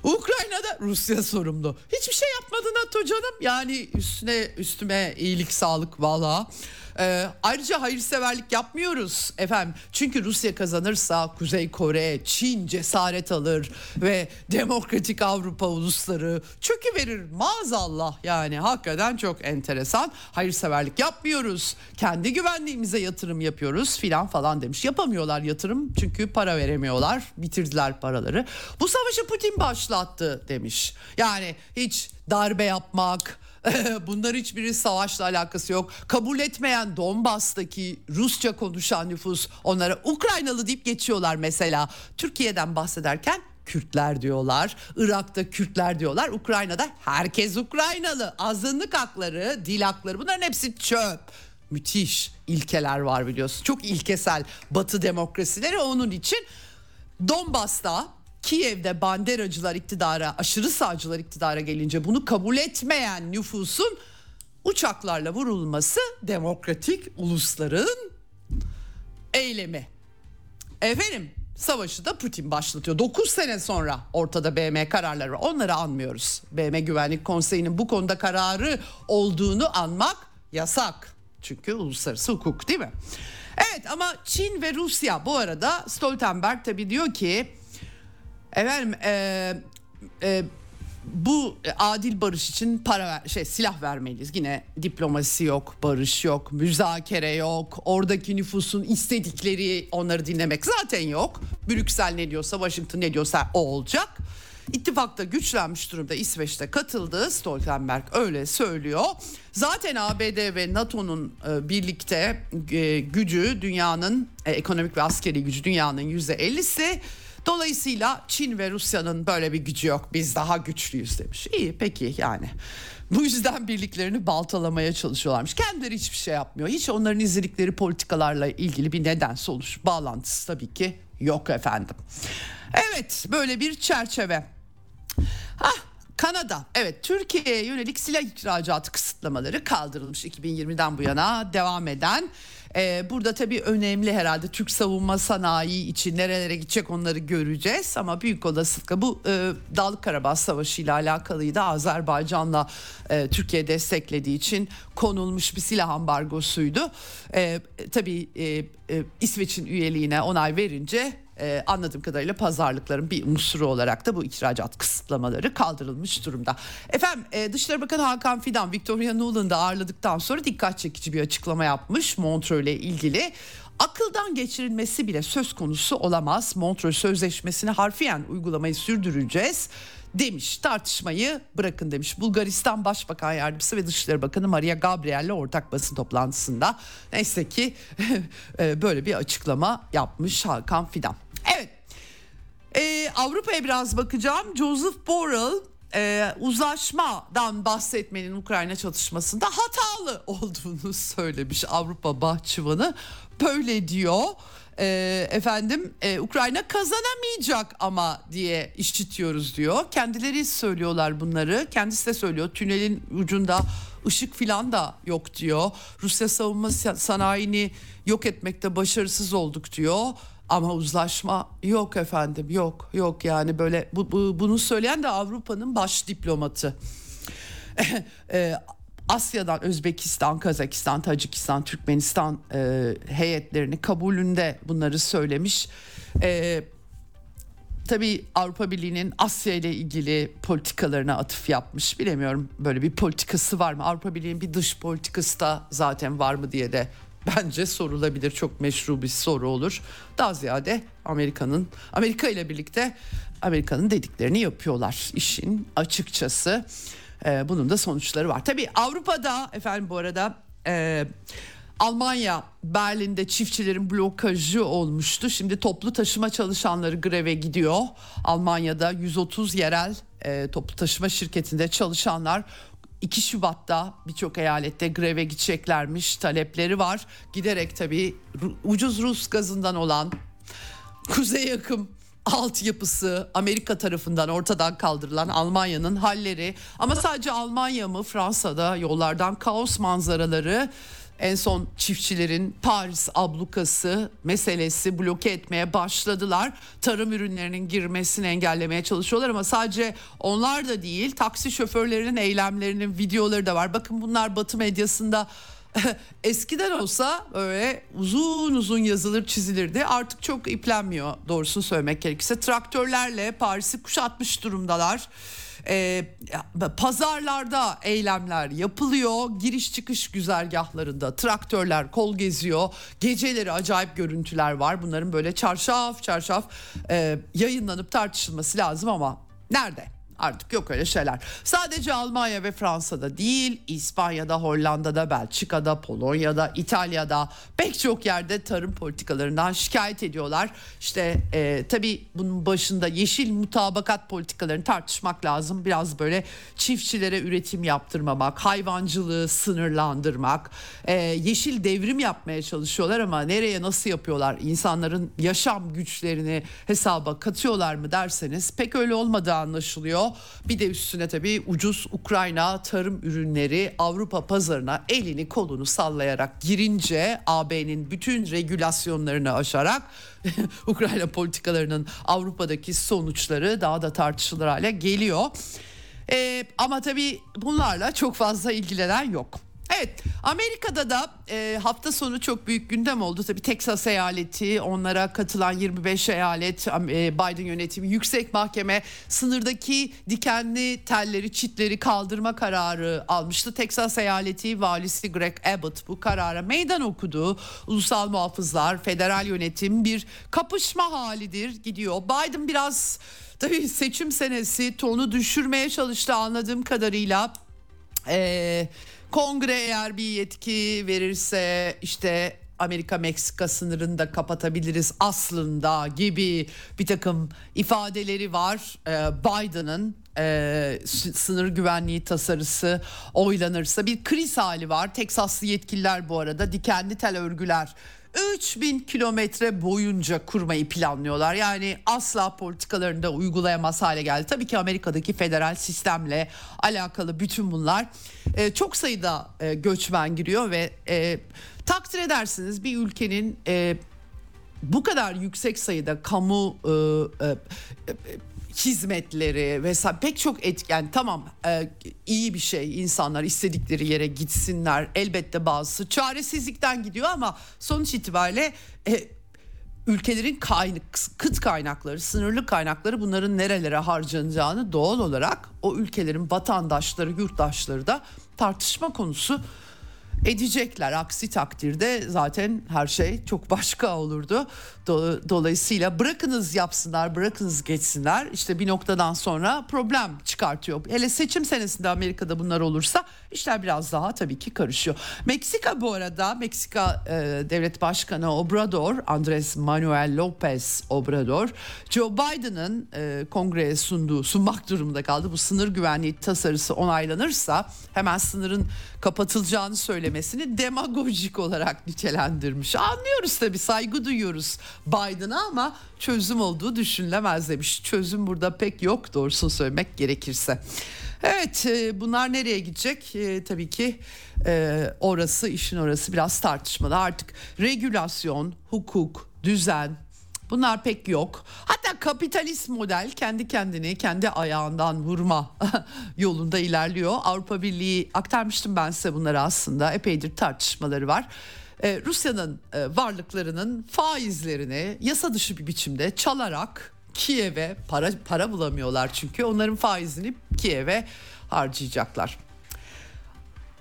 [0.02, 1.76] Ukrayna'da Rusya sorumlu.
[1.92, 3.34] Hiçbir şey yapmadı NATO canım.
[3.40, 6.46] Yani üstüne üstüme iyilik sağlık valla.
[6.98, 9.74] Ee, ayrıca hayırseverlik yapmıyoruz efendim.
[9.92, 18.16] Çünkü Rusya kazanırsa Kuzey Kore, Çin cesaret alır ve demokratik Avrupa ulusları çökü verir maazallah
[18.24, 20.12] yani hakikaten çok enteresan.
[20.32, 21.76] Hayırseverlik yapmıyoruz.
[21.96, 24.84] Kendi güvenliğimize yatırım yapıyoruz filan falan demiş.
[24.84, 27.22] Yapamıyorlar yatırım çünkü para veremiyorlar.
[27.36, 28.46] Bitirdiler paraları.
[28.80, 30.94] Bu savaşı Putin başlattı demiş.
[31.18, 33.38] Yani hiç darbe yapmak,
[34.06, 35.92] Bunlar hiçbiri savaşla alakası yok.
[36.08, 41.88] Kabul etmeyen Donbas'taki Rusça konuşan nüfus onlara Ukraynalı deyip geçiyorlar mesela.
[42.16, 44.76] Türkiye'den bahsederken Kürtler diyorlar.
[44.96, 46.28] Irak'ta Kürtler diyorlar.
[46.28, 48.34] Ukrayna'da herkes Ukraynalı.
[48.38, 51.20] Azınlık hakları, dil hakları bunların hepsi çöp.
[51.70, 53.62] Müthiş ilkeler var biliyorsun.
[53.62, 56.46] Çok ilkesel batı demokrasileri onun için
[57.28, 58.15] Donbas'ta
[58.46, 63.98] Kiev'de banderacılar iktidara, aşırı sağcılar iktidara gelince bunu kabul etmeyen nüfusun
[64.64, 68.10] uçaklarla vurulması demokratik ulusların
[69.34, 69.88] eylemi.
[70.82, 72.98] Efendim savaşı da Putin başlatıyor.
[72.98, 75.38] 9 sene sonra ortada BM kararları var.
[75.40, 76.42] Onları anmıyoruz.
[76.52, 80.16] BM Güvenlik Konseyi'nin bu konuda kararı olduğunu anmak
[80.52, 81.16] yasak.
[81.42, 82.92] Çünkü uluslararası hukuk değil mi?
[83.56, 87.56] Evet ama Çin ve Rusya bu arada Stoltenberg tabii diyor ki
[88.56, 89.54] Efendim e,
[90.22, 90.42] e,
[91.04, 94.30] bu adil barış için para ver, şey silah vermeliyiz.
[94.34, 97.78] Yine diplomasi yok, barış yok, müzakere yok.
[97.84, 101.40] Oradaki nüfusun istedikleri onları dinlemek zaten yok.
[101.68, 104.08] Brüksel ne diyorsa, Washington ne diyorsa o olacak.
[104.72, 107.30] İttifakta güçlenmiş durumda İsveç'te katıldı.
[107.30, 109.04] Stoltenberg öyle söylüyor.
[109.52, 116.00] Zaten ABD ve NATO'nun e, birlikte e, gücü dünyanın e, ekonomik ve askeri gücü dünyanın
[116.00, 117.00] yüzde 50'si.
[117.46, 120.08] Dolayısıyla Çin ve Rusya'nın böyle bir gücü yok.
[120.12, 121.46] Biz daha güçlüyüz demiş.
[121.52, 122.50] İyi peki yani.
[123.10, 125.54] Bu yüzden birliklerini baltalamaya çalışıyorlarmış.
[125.54, 126.68] Kendileri hiçbir şey yapmıyor.
[126.68, 131.96] Hiç onların izledikleri politikalarla ilgili bir neden sonuç bağlantısı tabii ki yok efendim.
[132.90, 134.46] Evet böyle bir çerçeve.
[135.56, 135.76] Hah
[136.16, 142.28] Kanada evet Türkiye'ye yönelik silah ihracatı kısıtlamaları kaldırılmış 2020'den bu yana devam eden
[142.76, 147.96] ee, burada tabii önemli herhalde Türk savunma sanayi için nerelere gidecek onları göreceğiz.
[147.96, 151.60] Ama büyük olasılıkla bu e, Dağlık Karabağ Savaşı ile alakalıydı.
[151.60, 152.68] Azerbaycan'la
[153.10, 156.90] e, Türkiye desteklediği için konulmuş bir silah ambargosuydu.
[157.34, 157.60] E,
[157.92, 158.64] tabii e, e,
[159.20, 165.54] İsveç'in üyeliğine onay verince ee, anladığım kadarıyla pazarlıkların bir unsuru olarak da bu ihracat kısıtlamaları
[165.54, 166.56] kaldırılmış durumda.
[166.90, 172.18] Efendim e, Dışişleri Bakanı Hakan Fidan Victoria Nuland'ı ağırladıktan sonra dikkat çekici bir açıklama yapmış
[172.18, 173.32] Montreux ilgili.
[173.78, 176.56] Akıldan geçirilmesi bile söz konusu olamaz.
[176.56, 179.68] Montreux Sözleşmesi'ni harfiyen uygulamayı sürdüreceğiz
[180.14, 180.58] demiş.
[180.58, 182.20] Tartışmayı bırakın demiş.
[182.20, 186.78] Bulgaristan Başbakan Yardımcısı ve Dışişleri Bakanı Maria Gabriel'le ortak basın toplantısında.
[187.12, 187.74] Neyse ki
[188.58, 191.16] e, böyle bir açıklama yapmış Hakan Fidan.
[192.76, 194.56] Ee, Avrupa'ya biraz bakacağım.
[194.56, 195.60] Joseph Borrell
[195.94, 202.94] e, uzlaşmadan bahsetmenin Ukrayna çatışmasında hatalı olduğunu söylemiş Avrupa Bahçıvanı.
[203.40, 204.24] Böyle diyor
[204.78, 209.90] e, efendim e, Ukrayna kazanamayacak ama diye işitiyoruz diyor.
[209.90, 211.66] Kendileri söylüyorlar bunları.
[211.70, 212.50] Kendisi de söylüyor.
[212.54, 213.60] Tünelin ucunda
[214.06, 215.70] ışık filan da yok diyor.
[216.02, 217.70] Rusya savunma sanayini
[218.06, 220.06] yok etmekte başarısız olduk diyor.
[220.48, 226.08] Ama uzlaşma yok efendim yok yok yani böyle bu, bu bunu söyleyen de Avrupa'nın baş
[226.08, 226.76] diplomatı.
[228.32, 228.54] e,
[229.08, 235.68] Asya'dan Özbekistan, Kazakistan, Tacikistan, Türkmenistan e, heyetlerini kabulünde bunları söylemiş.
[236.22, 236.62] E,
[237.88, 242.00] tabii Avrupa Birliği'nin Asya ile ilgili politikalarına atıf yapmış.
[242.00, 243.84] Bilemiyorum böyle bir politikası var mı?
[243.84, 246.88] Avrupa Birliği'nin bir dış politikası da zaten var mı diye de
[247.26, 248.30] bence sorulabilir.
[248.30, 249.82] Çok meşru bir soru olur.
[250.18, 252.96] Daha ziyade Amerika'nın Amerika ile birlikte
[253.42, 256.64] Amerika'nın dediklerini yapıyorlar işin açıkçası.
[257.24, 258.44] Ee, bunun da sonuçları var.
[258.44, 260.34] Tabii Avrupa'da efendim bu arada
[260.66, 261.06] e,
[261.78, 265.30] Almanya Berlin'de çiftçilerin blokajı olmuştu.
[265.30, 267.80] Şimdi toplu taşıma çalışanları greve gidiyor.
[268.24, 272.42] Almanya'da 130 yerel e, toplu taşıma şirketinde çalışanlar
[273.06, 277.06] 2 Şubat'ta birçok eyalette greve gideceklermiş talepleri var.
[277.32, 278.16] Giderek tabii
[278.64, 280.12] ucuz Rus gazından olan
[281.10, 281.88] kuzey yakım
[282.24, 290.70] altyapısı Amerika tarafından ortadan kaldırılan Almanya'nın halleri ama sadece Almanya mı Fransa'da yollardan kaos manzaraları
[291.18, 296.52] en son çiftçilerin Paris ablukası meselesi bloke etmeye başladılar.
[296.80, 303.54] Tarım ürünlerinin girmesini engellemeye çalışıyorlar ama sadece onlar da değil taksi şoförlerinin eylemlerinin videoları da
[303.54, 303.74] var.
[303.74, 305.28] Bakın bunlar Batı medyasında
[306.24, 309.84] eskiden olsa öyle uzun uzun yazılır çizilirdi.
[309.84, 312.40] Artık çok iplenmiyor doğrusunu söylemek gerekirse.
[312.40, 315.08] Traktörlerle Paris'i kuşatmış durumdalar
[315.68, 316.04] e,
[316.76, 319.26] pazarlarda eylemler yapılıyor.
[319.40, 322.68] Giriş çıkış güzergahlarında traktörler kol geziyor.
[323.00, 324.82] Geceleri acayip görüntüler var.
[324.82, 326.44] Bunların böyle çarşaf çarşaf
[326.90, 329.95] e, yayınlanıp tartışılması lazım ama nerede?
[330.18, 331.18] Artık yok öyle şeyler.
[331.44, 339.52] Sadece Almanya ve Fransa'da değil, İspanya'da, Hollanda'da, Belçika'da, Polonya'da, İtalya'da pek çok yerde tarım politikalarından
[339.52, 340.50] şikayet ediyorlar.
[340.80, 345.64] İşte e, tabii bunun başında yeşil mutabakat politikalarını tartışmak lazım.
[345.64, 346.24] Biraz böyle
[346.56, 350.50] çiftçilere üretim yaptırmamak, hayvancılığı sınırlandırmak,
[350.84, 354.36] e, yeşil devrim yapmaya çalışıyorlar ama nereye nasıl yapıyorlar?
[354.40, 360.05] İnsanların yaşam güçlerini hesaba katıyorlar mı derseniz pek öyle olmadığı anlaşılıyor.
[360.48, 367.90] Bir de üstüne tabii ucuz Ukrayna tarım ürünleri Avrupa pazarına elini kolunu sallayarak girince AB'nin
[367.90, 369.82] bütün regülasyonlarını aşarak
[370.66, 375.26] Ukrayna politikalarının Avrupa'daki sonuçları daha da tartışılır hale geliyor.
[376.12, 379.45] Ee, ama tabii bunlarla çok fazla ilgilenen yok.
[379.74, 383.22] Evet Amerika'da da e, hafta sonu çok büyük gündem oldu.
[383.22, 391.32] Tabii Texas eyaleti onlara katılan 25 eyalet e, Biden yönetimi yüksek mahkeme sınırdaki dikenli telleri
[391.32, 393.54] çitleri kaldırma kararı almıştı.
[393.54, 397.38] Texas eyaleti valisi Greg Abbott bu karara meydan okudu.
[397.66, 402.02] Ulusal muhafızlar federal yönetim bir kapışma halidir gidiyor.
[402.02, 402.98] Biden biraz
[403.38, 407.32] tabii seçim senesi tonu düşürmeye çalıştı anladığım kadarıyla.
[408.08, 408.68] Eee
[409.10, 416.46] Kongre eğer bir yetki verirse işte Amerika Meksika sınırını da kapatabiliriz aslında gibi
[416.78, 420.78] bir takım ifadeleri var ee, Biden'ın e,
[421.14, 422.82] sınır güvenliği tasarısı
[423.14, 424.94] oylanırsa bir kriz hali var.
[424.94, 427.74] Teksaslı yetkililer bu arada dikenli tel örgüler
[428.16, 431.34] 3000 kilometre boyunca kurmayı planlıyorlar.
[431.34, 434.26] Yani asla politikalarında uygulayamaz hale geldi.
[434.26, 437.86] Tabii ki Amerika'daki federal sistemle alakalı bütün bunlar
[438.36, 441.20] e, çok sayıda e, göçmen giriyor ve e,
[441.66, 443.76] takdir edersiniz bir ülkenin e,
[444.62, 447.36] bu kadar yüksek sayıda kamu e, e,
[448.56, 451.70] hizmetleri vesaire pek çok etken tamam e,
[452.06, 454.88] iyi bir şey insanlar istedikleri yere gitsinler.
[454.94, 458.52] Elbette bazısı çaresizlikten gidiyor ama sonuç itibariyle
[458.88, 459.08] e,
[459.86, 460.82] ülkelerin kaynak,
[461.18, 468.02] kıt kaynakları sınırlı kaynakları bunların nerelere harcanacağını doğal olarak o ülkelerin vatandaşları yurttaşları da
[468.36, 469.40] tartışma konusu
[470.24, 470.92] edecekler.
[470.92, 474.46] Aksi takdirde zaten her şey çok başka olurdu.
[475.28, 478.28] Dolayısıyla bırakınız yapsınlar, bırakınız geçsinler.
[478.32, 480.86] İşte bir noktadan sonra problem çıkartıyor.
[480.88, 483.04] Hele seçim senesinde Amerika'da bunlar olursa
[483.36, 484.96] işler biraz daha tabii ki karışıyor.
[485.26, 487.12] Meksika bu arada Meksika e,
[487.50, 491.48] Devlet Başkanı Obrador, Andres Manuel Lopez Obrador,
[491.90, 495.32] Joe Biden'ın e, kongreye sunduğu, sunmak durumunda kaldı.
[495.32, 498.66] Bu sınır güvenliği tasarısı onaylanırsa hemen sınırın
[499.00, 502.76] kapatılacağını söylemesini demagojik olarak nitelendirmiş.
[502.76, 507.82] Anlıyoruz tabii saygı duyuyoruz Biden'a ama çözüm olduğu düşünülemez demiş.
[507.82, 510.58] Çözüm burada pek yok doğrusunu söylemek gerekirse.
[511.22, 513.16] Evet e, bunlar nereye gidecek?
[513.16, 514.00] E, tabii ki
[514.46, 516.96] e, orası işin orası biraz tartışmalı.
[516.96, 519.96] Artık regülasyon, hukuk, düzen
[520.50, 521.44] bunlar pek yok.
[521.46, 525.50] Hatta kapitalist model kendi kendini kendi ayağından vurma
[526.16, 527.12] yolunda ilerliyor.
[527.24, 531.28] Avrupa Birliği aktarmıştım ben size bunları aslında epeydir tartışmaları var.
[531.82, 539.44] Ee, Rusya'nın e, varlıklarının faizlerini yasa dışı bir biçimde çalarak Kiev'e para para bulamıyorlar çünkü
[539.44, 541.06] onların faizini Kiev'e
[541.48, 542.38] harcayacaklar.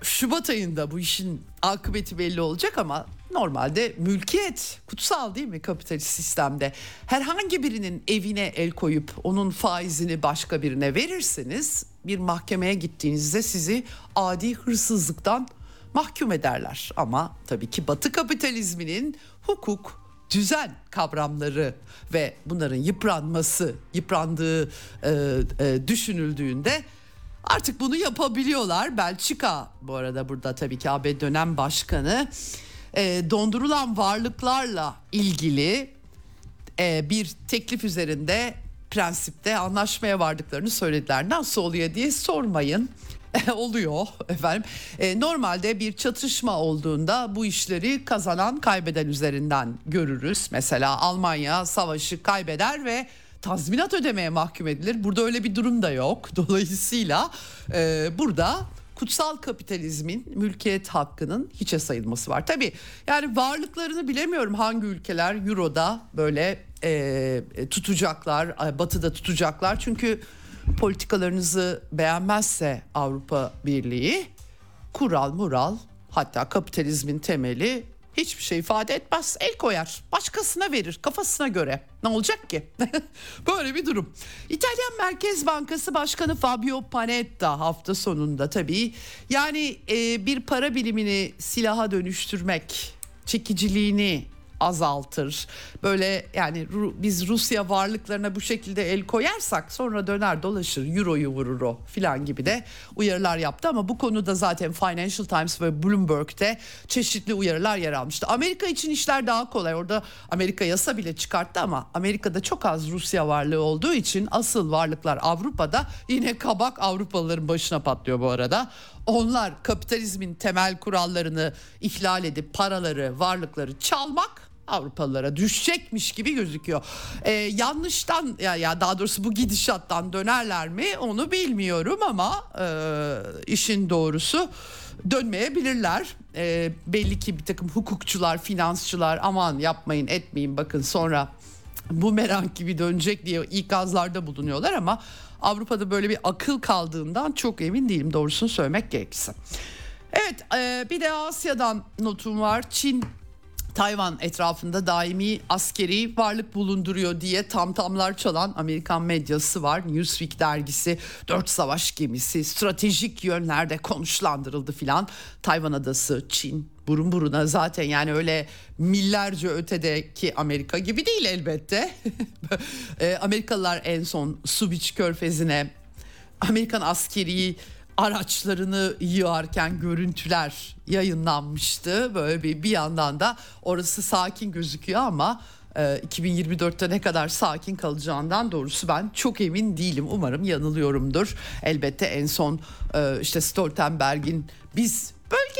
[0.02, 6.72] Şubat ayında bu işin akıbeti belli olacak ama Normalde mülkiyet kutsal değil mi kapitalist sistemde?
[7.06, 13.84] Herhangi birinin evine el koyup onun faizini başka birine verirseniz bir mahkemeye gittiğinizde sizi
[14.14, 15.48] adi hırsızlıktan
[15.94, 16.90] mahkum ederler.
[16.96, 21.74] Ama tabii ki Batı kapitalizminin hukuk, düzen kavramları
[22.12, 24.70] ve bunların yıpranması, yıprandığı e,
[25.60, 26.84] e, düşünüldüğünde
[27.44, 28.96] artık bunu yapabiliyorlar.
[28.96, 32.28] Belçika bu arada burada tabii ki AB dönem başkanı
[32.94, 35.90] e, dondurulan varlıklarla ilgili
[36.78, 38.54] e, bir teklif üzerinde
[38.90, 41.28] prensipte anlaşmaya vardıklarını söylediler.
[41.28, 42.88] Nasıl oluyor diye sormayın.
[43.54, 44.70] oluyor efendim.
[44.98, 50.48] E, normalde bir çatışma olduğunda bu işleri kazanan kaybeden üzerinden görürüz.
[50.50, 53.06] Mesela Almanya savaşı kaybeder ve
[53.42, 55.04] tazminat ödemeye mahkum edilir.
[55.04, 56.28] Burada öyle bir durum da yok.
[56.36, 57.30] Dolayısıyla
[57.74, 58.60] e, burada
[58.94, 62.46] kutsal kapitalizmin mülkiyet hakkının hiçe sayılması var.
[62.46, 62.72] Tabii
[63.06, 69.80] yani varlıklarını bilemiyorum hangi ülkeler Euro'da böyle e, tutacaklar, batıda tutacaklar.
[69.80, 70.20] Çünkü
[70.78, 74.26] politikalarınızı beğenmezse Avrupa Birliği
[74.92, 75.76] kural mural
[76.10, 77.86] hatta kapitalizmin temeli
[78.16, 79.36] hiçbir şey ifade etmez.
[79.40, 80.02] El koyar.
[80.12, 81.82] Başkasına verir kafasına göre.
[82.02, 82.66] Ne olacak ki?
[83.46, 84.12] Böyle bir durum.
[84.48, 88.94] İtalyan Merkez Bankası Başkanı Fabio Panetta hafta sonunda tabii
[89.30, 92.94] yani e, bir para bilimini silaha dönüştürmek
[93.26, 94.26] çekiciliğini
[94.60, 95.46] azaltır.
[95.82, 101.80] Böyle yani biz Rusya varlıklarına bu şekilde el koyarsak sonra döner dolaşır euroyu vurur o
[101.86, 102.64] filan gibi de
[102.96, 108.26] uyarılar yaptı ama bu konuda zaten Financial Times ve Bloomberg'te çeşitli uyarılar yer almıştı.
[108.26, 109.74] Amerika için işler daha kolay.
[109.74, 115.18] Orada Amerika yasa bile çıkarttı ama Amerika'da çok az Rusya varlığı olduğu için asıl varlıklar
[115.22, 118.70] Avrupa'da yine kabak Avrupalıların başına patlıyor bu arada.
[119.06, 126.84] Onlar kapitalizmin temel kurallarını ihlal edip paraları, varlıkları çalmak Avrupalılara düşecekmiş gibi gözüküyor.
[127.24, 132.66] Ee, yanlıştan ya, ya daha doğrusu bu gidişattan dönerler mi onu bilmiyorum ama e,
[133.46, 134.50] işin doğrusu
[135.10, 136.06] dönmeyebilirler.
[136.34, 141.28] E, belli ki bir takım hukukçular, finansçılar aman yapmayın etmeyin bakın sonra
[141.90, 145.02] bu merak gibi dönecek diye ikazlarda bulunuyorlar ama
[145.42, 149.34] Avrupa'da böyle bir akıl kaldığından çok emin değilim doğrusunu söylemek gerekirse.
[150.12, 152.70] Evet e, bir de Asya'dan notum var.
[152.70, 153.04] Çin
[153.76, 159.82] Tayvan etrafında daimi askeri varlık bulunduruyor diye tamtamlar çalan Amerikan medyası var.
[159.94, 160.98] Newsweek dergisi
[161.28, 165.08] dört savaş gemisi stratejik yönlerde konuşlandırıldı filan.
[165.42, 168.46] Tayvan adası Çin burun buruna zaten yani öyle
[168.78, 171.90] millerce ötedeki Amerika gibi değil elbette.
[173.00, 175.70] E, Amerikalılar en son Subic körfezine
[176.40, 177.56] Amerikan askeri
[177.96, 182.14] araçlarını yığarken görüntüler yayınlanmıştı.
[182.14, 185.40] Böyle bir bir yandan da orası sakin gözüküyor ama
[185.76, 190.06] 2024'te e, ne kadar sakin kalacağından doğrusu ben çok emin değilim.
[190.10, 191.36] Umarım yanılıyorumdur.
[191.62, 192.60] Elbette en son
[192.94, 195.15] e, işte Stoltenberg'in biz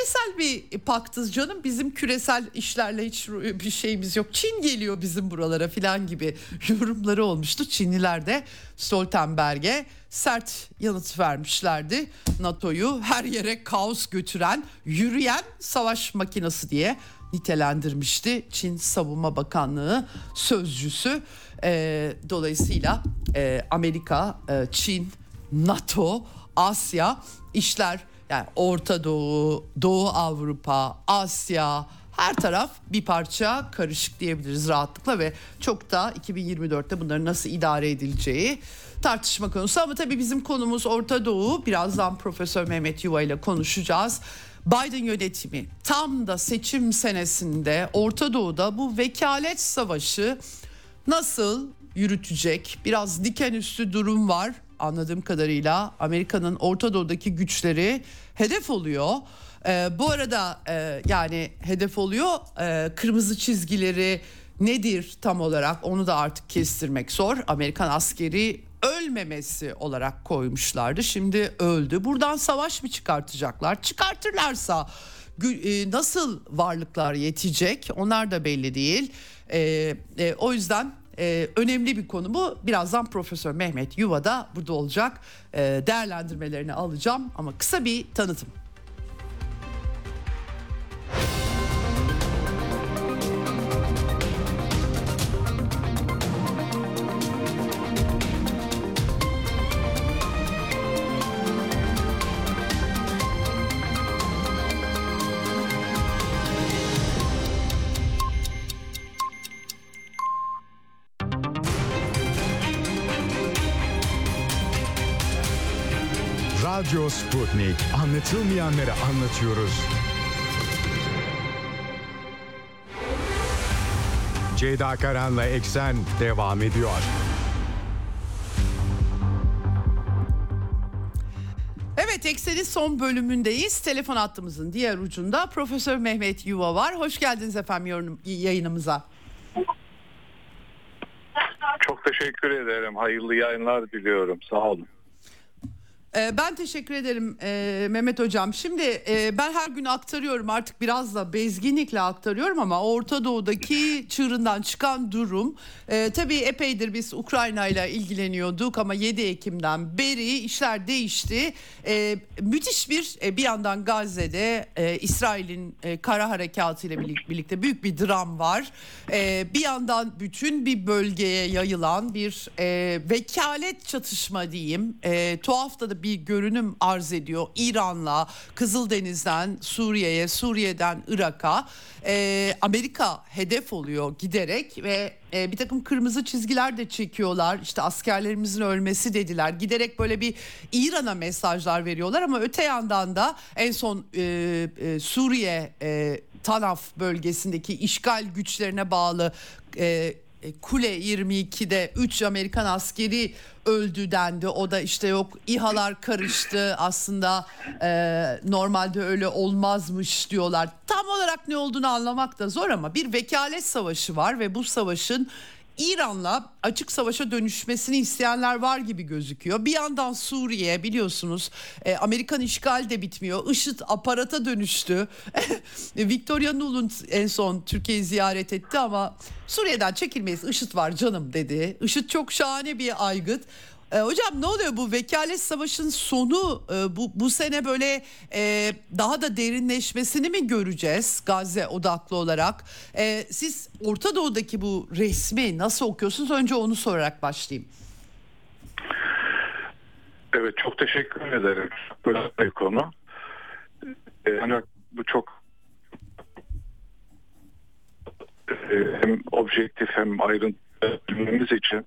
[0.06, 4.26] bölgesel bir paktız canım bizim küresel işlerle hiç bir şeyimiz yok.
[4.34, 6.36] Çin geliyor bizim buralara filan gibi
[6.68, 7.64] yorumları olmuştu.
[7.68, 8.44] Çinliler de
[8.76, 12.10] Stoltenberg'e sert yanıt vermişlerdi.
[12.40, 16.96] NATO'yu her yere kaos götüren, yürüyen savaş makinesi diye
[17.32, 21.22] nitelendirmişti Çin Savunma Bakanlığı sözcüsü.
[21.64, 23.02] E, dolayısıyla
[23.34, 25.12] e, Amerika, e, Çin,
[25.52, 26.26] NATO,
[26.56, 27.22] Asya
[27.54, 28.00] işler
[28.30, 35.90] yani Orta Doğu, Doğu Avrupa, Asya her taraf bir parça karışık diyebiliriz rahatlıkla ve çok
[35.90, 38.58] da 2024'te bunların nasıl idare edileceği
[39.02, 41.66] tartışma konusu ama tabii bizim konumuz Orta Doğu.
[41.66, 44.20] Birazdan Profesör Mehmet Yuva ile konuşacağız.
[44.66, 50.38] Biden yönetimi tam da seçim senesinde Orta Doğu'da bu vekalet savaşı
[51.06, 52.78] nasıl yürütecek?
[52.84, 58.02] Biraz diken üstü durum var anladığım kadarıyla Amerika'nın Orta Doğu'daki güçleri
[58.34, 59.14] hedef oluyor.
[59.66, 62.28] Ee, bu arada e, yani hedef oluyor
[62.60, 64.20] e, kırmızı çizgileri
[64.60, 67.36] nedir tam olarak onu da artık kestirmek zor.
[67.46, 71.02] Amerikan askeri ölmemesi olarak koymuşlardı.
[71.02, 72.04] Şimdi öldü.
[72.04, 73.82] Buradan savaş mı çıkartacaklar?
[73.82, 74.88] Çıkartırlarsa
[75.44, 77.88] e, nasıl varlıklar yetecek?
[77.96, 79.12] Onlar da belli değil.
[79.52, 79.60] E,
[80.18, 82.58] e, o yüzden e, önemli bir konu bu.
[82.62, 85.20] Birazdan Profesör Mehmet Yuva da burada olacak.
[85.54, 88.48] E, değerlendirmelerini alacağım ama kısa bir tanıtım.
[116.96, 117.76] Radyo Sputnik.
[118.02, 119.80] Anlatılmayanları anlatıyoruz.
[124.56, 127.02] Ceyda Karan'la Eksen devam ediyor.
[131.96, 133.80] Evet Eksen'in son bölümündeyiz.
[133.80, 136.94] Telefon hattımızın diğer ucunda Profesör Mehmet Yuva var.
[136.98, 139.04] Hoş geldiniz efendim yayınımıza.
[141.80, 142.96] Çok teşekkür ederim.
[142.96, 144.38] Hayırlı yayınlar diliyorum.
[144.50, 144.88] Sağ olun.
[146.16, 148.54] Ee, ben teşekkür ederim e, Mehmet Hocam.
[148.54, 154.62] Şimdi e, ben her gün aktarıyorum artık biraz da bezginlikle aktarıyorum ama Orta Doğu'daki çığırından
[154.62, 155.56] çıkan durum.
[155.88, 161.54] E, tabii epeydir biz Ukrayna ile ilgileniyorduk ama 7 Ekim'den beri işler değişti.
[162.40, 164.66] Müthiş bir bir yandan Gazze'de
[165.00, 166.98] İsrail'in kara harekatı ile
[167.28, 168.72] birlikte büyük bir dram var.
[169.54, 172.48] Bir yandan bütün bir bölgeye yayılan bir
[173.10, 174.96] vekalet çatışma diyeyim.
[175.42, 177.46] Tuhaf da bir görünüm arz ediyor.
[177.56, 181.68] İran'la Kızıldeniz'den Suriye'ye, Suriye'den Irak'a
[182.06, 187.58] e, Amerika hedef oluyor giderek ve e, bir takım kırmızı çizgiler de çekiyorlar.
[187.62, 189.50] İşte askerlerimizin ölmesi dediler.
[189.50, 190.34] Giderek böyle bir
[190.72, 194.22] İran'a mesajlar veriyorlar ama öte yandan da en son e,
[194.78, 199.32] e, Suriye e, Tanaf bölgesindeki işgal güçlerine bağlı
[199.76, 200.14] e
[200.62, 203.34] Kule 22'de 3 Amerikan askeri
[203.66, 204.48] öldü dendi.
[204.48, 207.46] O da işte yok İHA'lar karıştı aslında
[207.82, 210.68] e, normalde öyle olmazmış diyorlar.
[210.86, 215.30] Tam olarak ne olduğunu anlamak da zor ama bir vekalet savaşı var ve bu savaşın
[215.78, 219.64] İran'la açık savaşa dönüşmesini isteyenler var gibi gözüküyor.
[219.64, 221.50] Bir yandan Suriye biliyorsunuz
[221.84, 223.50] e, Amerikan işgal de bitmiyor.
[223.50, 225.08] IŞİD aparata dönüştü.
[225.96, 229.16] Victoria Nuland en son Türkiye'yi ziyaret etti ama
[229.46, 231.76] Suriye'den çekilmeyiz IŞİD var canım dedi.
[231.80, 233.44] IŞİD çok şahane bir aygıt.
[233.92, 239.22] E, hocam ne oluyor bu vekalet savaşın sonu e, bu bu sene böyle e, daha
[239.22, 242.64] da derinleşmesini mi göreceğiz Gazze odaklı olarak?
[242.98, 246.30] E, siz Orta Doğu'daki bu resmi nasıl okuyorsunuz?
[246.30, 247.68] Önce onu sorarak başlayayım.
[250.32, 251.70] Evet çok teşekkür ederim.
[252.06, 252.90] Böyle bir konu.
[254.42, 255.42] Ancak bu çok
[258.50, 261.86] e, hem objektif hem ayrıntı için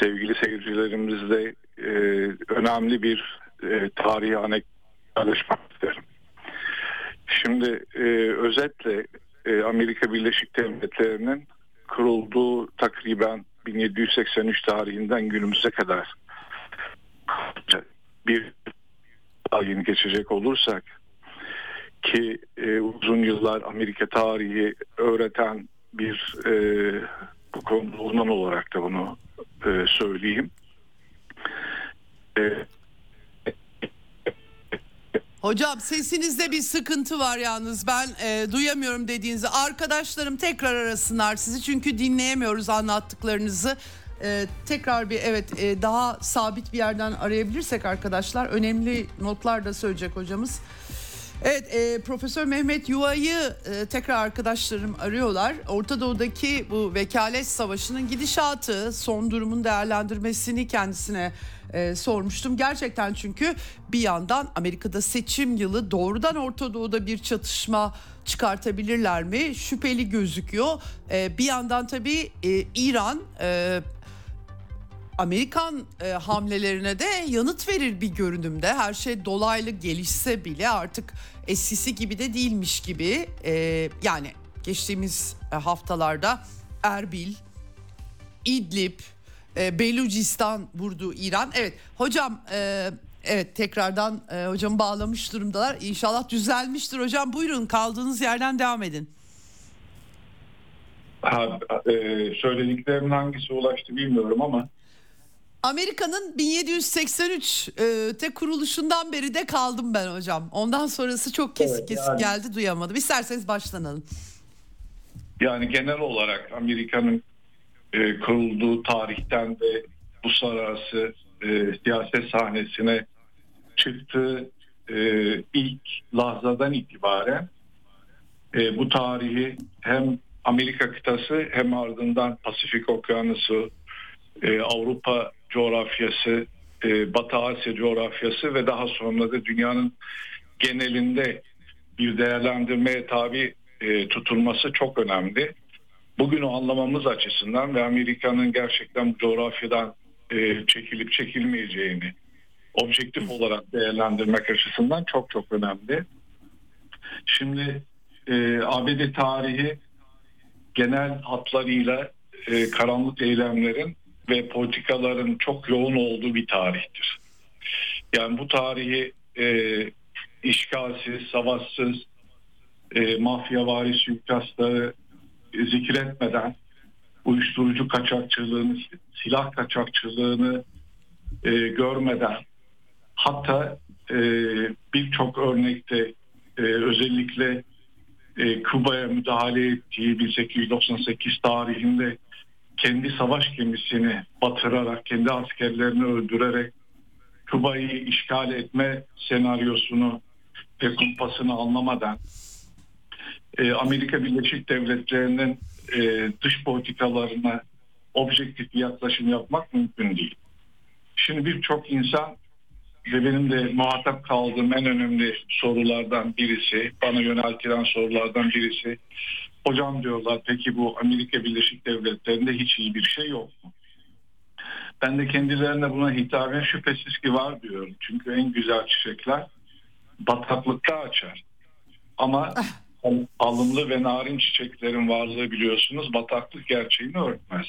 [0.00, 1.90] sevgili seyircilerimizle e,
[2.48, 4.78] önemli bir e, tarihi anekdot
[5.14, 6.02] paylaşmak isterim.
[7.26, 9.06] Şimdi e, özetle
[9.44, 11.44] e, Amerika Birleşik Devletleri'nin
[11.88, 16.14] kurulduğu takriben 1783 tarihinden günümüze kadar
[18.26, 18.52] bir
[19.62, 20.84] yeni geçecek olursak
[22.02, 26.52] ki e, uzun yıllar Amerika tarihi öğreten bir e,
[27.54, 29.16] bu konuda uzman olarak da bunu
[29.66, 30.50] e, söyleyeyim.
[32.38, 32.42] E,
[35.40, 39.48] Hocam sesinizde bir sıkıntı var yalnız ben e, duyamıyorum dediğinizi.
[39.48, 43.76] Arkadaşlarım tekrar arasınlar sizi çünkü dinleyemiyoruz anlattıklarınızı.
[44.22, 50.16] E, tekrar bir evet e, daha sabit bir yerden arayabilirsek arkadaşlar önemli notlar da söyleyecek
[50.16, 50.60] hocamız.
[51.44, 55.54] Evet e, Profesör Mehmet Yuva'yı e, tekrar arkadaşlarım arıyorlar.
[55.68, 61.32] Orta Doğu'daki bu vekalet savaşının gidişatı, son durumun değerlendirmesini kendisine
[61.72, 62.56] e, sormuştum.
[62.56, 63.54] Gerçekten çünkü
[63.92, 69.54] bir yandan Amerika'da seçim yılı doğrudan Orta Doğu'da bir çatışma çıkartabilirler mi?
[69.54, 70.82] Şüpheli gözüküyor.
[71.10, 73.22] E, bir yandan tabii e, İran...
[73.40, 73.80] E,
[75.18, 78.74] Amerikan e, hamlelerine de yanıt verir bir görünümde.
[78.74, 81.14] Her şey dolaylı gelişse bile artık
[81.48, 83.28] eskisi gibi de değilmiş gibi.
[83.44, 83.52] E,
[84.02, 86.40] yani geçtiğimiz e, haftalarda
[86.82, 87.34] Erbil,
[88.44, 89.00] İdlib,
[89.56, 91.50] e, Belucistan vurdu İran.
[91.54, 92.90] Evet hocam e,
[93.24, 95.76] evet tekrardan e, hocam bağlamış durumdalar.
[95.80, 97.32] İnşallah düzelmiştir hocam.
[97.32, 99.10] Buyurun kaldığınız yerden devam edin.
[101.22, 101.92] Ha, e,
[102.34, 104.68] söylediklerimin hangisi ulaştı bilmiyorum ama
[105.62, 110.48] Amerika'nın 1783 e, te kuruluşundan beri de kaldım ben hocam.
[110.52, 112.96] Ondan sonrası çok kesik evet, kesik yani, geldi duyamadım.
[112.96, 114.04] İsterseniz başlanalım.
[115.40, 117.22] Yani genel olarak Amerika'nın
[117.92, 119.84] e, kurulduğu tarihten ve
[120.24, 123.06] bu sarası e, siyaset sahnesine
[123.76, 124.50] çıktığı
[124.88, 124.98] e,
[125.54, 125.80] ilk
[126.14, 127.48] lahzadan itibaren
[128.54, 133.70] e, bu tarihi hem Amerika kıtası hem ardından Pasifik Okyanusu,
[134.42, 136.46] e, Avrupa coğrafyası,
[136.84, 139.92] e, Batı Asya coğrafyası ve daha sonra da dünyanın
[140.58, 141.42] genelinde
[141.98, 145.52] bir değerlendirmeye tabi e, tutulması çok önemli.
[146.18, 149.94] Bugün o anlamamız açısından ve Amerika'nın gerçekten bu coğrafyadan
[150.30, 152.12] e, çekilip çekilmeyeceğini
[152.74, 156.04] objektif olarak değerlendirmek açısından çok çok önemli.
[157.26, 157.82] Şimdi
[158.26, 159.78] e, ABD tarihi
[160.74, 162.10] genel hatlarıyla
[162.46, 163.96] e, karanlık eylemlerin
[164.28, 167.18] ve politikaların çok yoğun olduğu bir tarihtir.
[168.16, 169.46] Yani bu tarihi e,
[170.42, 171.96] işgalsiz, savaşsız,
[172.94, 174.94] e, mafyavari suikastları
[175.54, 176.54] zikretmeden
[177.24, 178.78] uyuşturucu kaçakçılığını,
[179.22, 180.64] silah kaçakçılığını
[181.44, 182.36] e, görmeden
[183.14, 183.78] hatta
[184.10, 184.16] e,
[184.94, 186.14] birçok örnekte
[186.58, 187.64] e, özellikle
[188.36, 192.18] e, Küba'ya müdahale ettiği 1898 tarihinde
[192.78, 196.72] kendi savaş gemisini batırarak, kendi askerlerini öldürerek
[197.46, 200.20] Küba'yı işgal etme senaryosunu
[200.82, 202.18] ve kumpasını anlamadan
[203.58, 205.58] e, Amerika Birleşik Devletleri'nin
[205.96, 207.62] e, dış politikalarına
[208.14, 210.34] objektif bir yaklaşım yapmak mümkün değil.
[211.16, 212.36] Şimdi birçok insan
[213.12, 218.98] ve benim de muhatap kaldığım en önemli sorulardan birisi, bana yöneltilen sorulardan birisi,
[219.68, 223.72] hocam diyorlar peki bu Amerika Birleşik Devletleri'nde hiç iyi bir şey yok mu?
[225.02, 227.94] Ben de kendilerine buna hitaben şüphesiz ki var diyorum.
[228.00, 229.46] Çünkü en güzel çiçekler
[230.18, 231.44] bataklıkta açar.
[232.18, 232.54] Ama
[233.38, 237.66] alımlı ve narin çiçeklerin varlığı biliyorsunuz bataklık gerçeğini örtmez.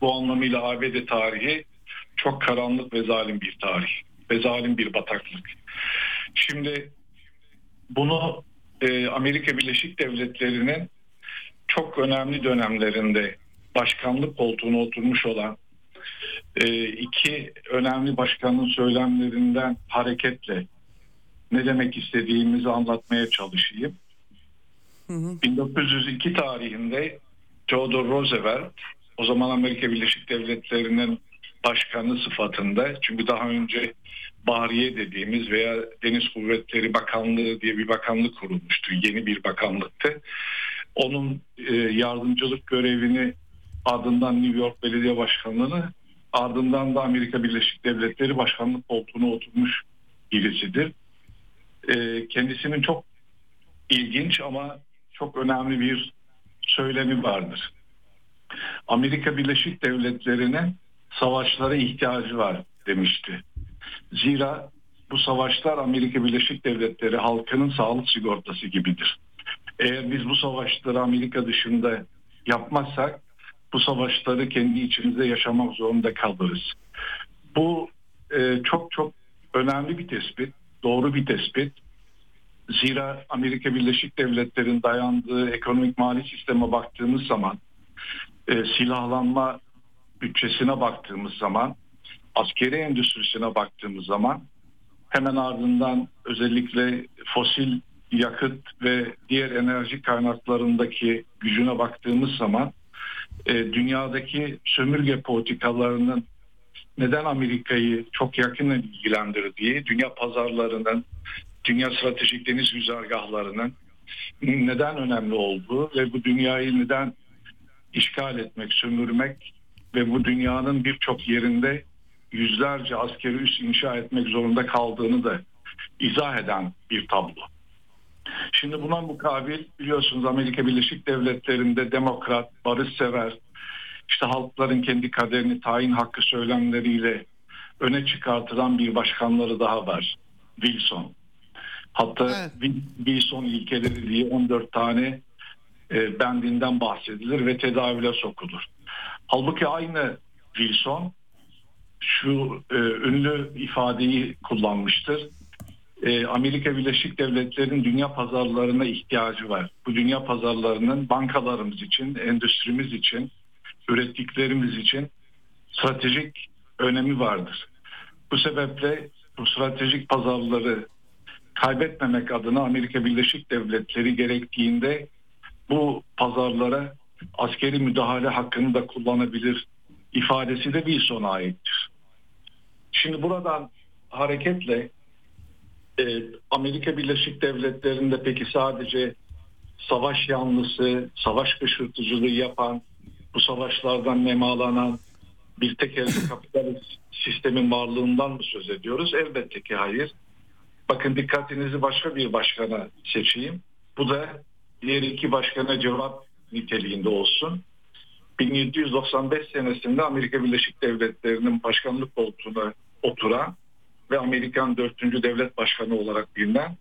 [0.00, 1.64] Bu anlamıyla ABD tarihi
[2.16, 3.92] çok karanlık ve zalim bir tarih
[4.30, 5.50] ve zalim bir bataklık.
[6.34, 6.92] Şimdi
[7.90, 8.44] bunu
[8.80, 10.90] e, Amerika Birleşik Devletleri'nin
[11.68, 13.36] çok önemli dönemlerinde
[13.74, 15.56] başkanlık koltuğuna oturmuş olan
[16.56, 20.66] e, iki önemli başkanın söylemlerinden hareketle
[21.52, 23.96] ne demek istediğimizi anlatmaya çalışayım.
[25.06, 25.42] Hı hı.
[25.42, 27.18] 1902 tarihinde
[27.66, 28.72] Theodore Roosevelt
[29.16, 31.20] o zaman Amerika Birleşik Devletleri'nin
[31.64, 33.92] başkanı sıfatında çünkü daha önce
[34.46, 38.94] Bahriye dediğimiz veya Deniz Kuvvetleri Bakanlığı diye bir bakanlık kurulmuştu.
[39.02, 40.20] Yeni bir bakanlıktı.
[40.94, 43.34] Onun e, yardımcılık görevini
[43.84, 45.92] ardından New York Belediye Başkanlığı'nı
[46.32, 49.82] ardından da Amerika Birleşik Devletleri Başkanlık koltuğuna oturmuş
[50.32, 50.92] birisidir.
[51.88, 53.04] E, kendisinin çok
[53.90, 54.78] ilginç ama
[55.12, 56.12] çok önemli bir
[56.66, 57.72] söylemi vardır.
[58.88, 60.74] Amerika Birleşik Devletleri'ne
[61.20, 63.40] savaşlara ihtiyacı var demişti.
[64.12, 64.70] Zira
[65.10, 69.18] bu savaşlar Amerika Birleşik Devletleri halkının sağlık sigortası gibidir.
[69.78, 72.06] Eğer biz bu savaşları Amerika dışında
[72.46, 73.20] yapmazsak
[73.72, 76.72] bu savaşları kendi içimizde yaşamak zorunda kalırız.
[77.56, 77.90] Bu
[78.30, 79.12] e, çok çok
[79.54, 81.72] önemli bir tespit, doğru bir tespit.
[82.70, 87.58] Zira Amerika Birleşik Devletleri'nin dayandığı ekonomik mali sisteme baktığımız zaman
[88.48, 89.60] e, silahlanma
[90.20, 91.76] bütçesine baktığımız zaman
[92.34, 94.42] askeri endüstrisine baktığımız zaman
[95.08, 97.80] hemen ardından özellikle fosil
[98.16, 102.72] yakıt ve diğer enerji kaynaklarındaki gücüne baktığımız zaman
[103.46, 106.24] e, dünyadaki sömürge politikalarının
[106.98, 111.04] neden Amerika'yı çok yakından ilgilendirdiği, dünya pazarlarının,
[111.64, 113.72] dünya stratejik deniz güzergahlarının
[114.42, 117.12] neden önemli olduğu ve bu dünyayı neden
[117.92, 119.54] işgal etmek, sömürmek
[119.94, 121.84] ve bu dünyanın birçok yerinde
[122.32, 125.40] yüzlerce askeri üs inşa etmek zorunda kaldığını da
[126.00, 127.53] izah eden bir tablo.
[128.52, 133.38] Şimdi buna mukabil biliyorsunuz Amerika Birleşik Devletleri'nde demokrat, barışsever,
[134.08, 137.26] işte halkların kendi kaderini tayin hakkı söylemleriyle
[137.80, 140.16] öne çıkartılan bir başkanları daha var.
[140.60, 141.12] Wilson.
[141.92, 142.74] Hatta evet.
[142.96, 145.20] Wilson ilkeleri diye 14 tane
[145.90, 148.64] e, bendinden bahsedilir ve tedavüle sokulur.
[149.26, 150.16] Halbuki aynı
[150.54, 151.12] Wilson
[152.00, 155.28] şu e, ünlü ifadeyi kullanmıştır.
[156.02, 159.70] E, Amerika Birleşik Devletleri'nin dünya pazarlarına ihtiyacı var.
[159.86, 163.30] Bu dünya pazarlarının bankalarımız için, endüstrimiz için,
[163.88, 165.08] ürettiklerimiz için
[165.72, 167.68] stratejik önemi vardır.
[168.30, 170.86] Bu sebeple bu stratejik pazarları
[171.54, 175.08] kaybetmemek adına Amerika Birleşik Devletleri gerektiğinde
[175.70, 176.94] bu pazarlara
[177.38, 179.66] askeri müdahale hakkını da kullanabilir
[180.12, 181.88] ifadesi de Wilson'a aittir.
[182.92, 183.70] Şimdi buradan
[184.08, 184.90] hareketle
[185.98, 189.14] e, Amerika Birleşik Devletleri'nde peki sadece
[189.88, 192.82] savaş yanlısı, savaş kışırtıcılığı yapan,
[193.34, 194.98] bu savaşlardan nemalanan
[195.60, 199.14] bir tek elde kapitalist sistemin varlığından mı söz ediyoruz?
[199.14, 200.12] Elbette ki hayır.
[200.88, 203.62] Bakın dikkatinizi başka bir başkana seçeyim.
[203.98, 204.42] Bu da
[204.82, 207.62] diğer iki başkana cevap niteliğinde olsun.
[208.38, 213.56] 1795 senesinde Amerika Birleşik Devletleri'nin başkanlık koltuğuna oturan
[214.14, 215.22] ve Amerikan 4.
[215.22, 216.76] devlet başkanı olarak bilinen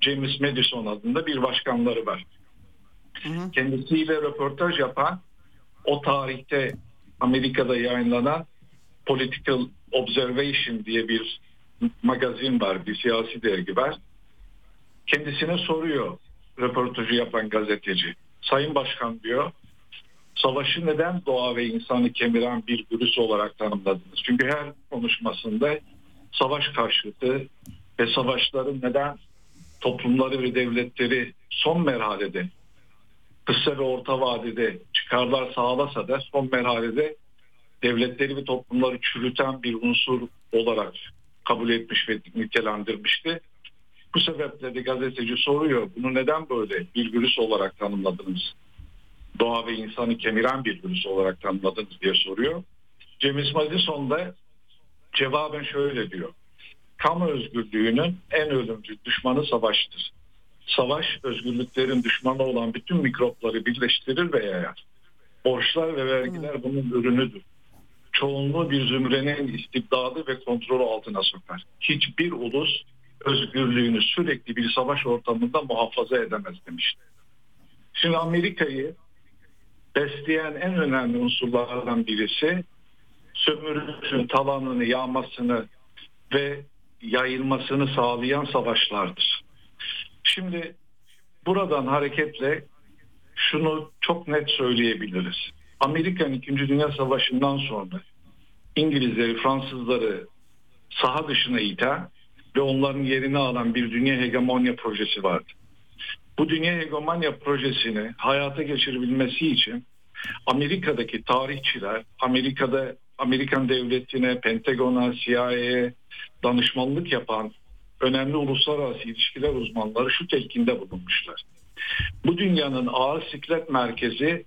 [0.00, 2.24] James Madison adında bir başkanları var.
[3.22, 3.50] Hı hı.
[3.50, 5.20] Kendisiyle röportaj yapan
[5.84, 6.72] o tarihte
[7.20, 8.46] Amerika'da yayınlanan
[9.06, 9.60] Political
[9.92, 11.40] Observation diye bir
[12.02, 13.94] magazin var, bir siyasi dergi var.
[15.06, 16.18] Kendisine soruyor
[16.60, 18.14] röportajı yapan gazeteci.
[18.42, 19.52] Sayın Başkan diyor,
[20.34, 24.22] savaşı neden doğa ve insanı kemiren bir virüs olarak tanımladınız?
[24.24, 25.78] Çünkü her konuşmasında
[26.32, 27.46] savaş karşıtı
[28.00, 29.18] ve savaşların neden
[29.80, 32.48] toplumları ve devletleri son merhalede
[33.44, 37.16] kısa ve orta vadede çıkarlar sağlasa da son merhalede
[37.82, 40.20] devletleri ve toplumları çürüten bir unsur
[40.52, 40.94] olarak
[41.44, 43.40] kabul etmiş ve nitelendirmişti.
[44.14, 48.54] Bu sebeple de gazeteci soruyor bunu neden böyle bir virüs olarak tanımladınız?
[49.38, 52.62] Doğa ve insanı kemiren bir virüs olarak tanımladınız diye soruyor.
[53.18, 54.34] James Madison da
[55.12, 56.32] cevaben şöyle diyor.
[56.96, 60.12] Kamu özgürlüğünün en ölümcül düşmanı savaştır.
[60.66, 64.84] Savaş özgürlüklerin düşmanı olan bütün mikropları birleştirir ve yayar.
[65.44, 67.42] Borçlar ve vergiler bunun ürünüdür.
[68.12, 71.64] Çoğunluğu bir zümrenin istibdadı ve kontrolü altına sokar.
[71.80, 72.82] Hiçbir ulus
[73.24, 77.00] özgürlüğünü sürekli bir savaş ortamında muhafaza edemez demişti.
[77.92, 78.94] Şimdi Amerika'yı
[79.96, 82.64] besleyen en önemli unsurlardan birisi
[83.46, 85.66] sömürüsün talanını yağmasını
[86.34, 86.60] ve
[87.02, 89.42] yayılmasını sağlayan savaşlardır.
[90.24, 90.76] Şimdi
[91.46, 92.64] buradan hareketle
[93.34, 95.36] şunu çok net söyleyebiliriz.
[95.80, 96.56] Amerika'nın 2.
[96.56, 98.00] Dünya Savaşı'ndan sonra
[98.76, 100.26] İngilizleri, Fransızları
[100.90, 102.08] saha dışına iten
[102.56, 105.50] ve onların yerini alan bir dünya hegemonya projesi vardı.
[106.38, 109.84] Bu dünya hegemonya projesini hayata geçirebilmesi için
[110.46, 115.94] Amerika'daki tarihçiler, Amerika'da Amerikan devletine, Pentagon'a, CIA'ye
[116.44, 117.52] danışmanlık yapan
[118.00, 121.42] önemli uluslararası ilişkiler uzmanları şu telkinde bulunmuşlar.
[122.26, 124.44] Bu dünyanın ağır siklet merkezi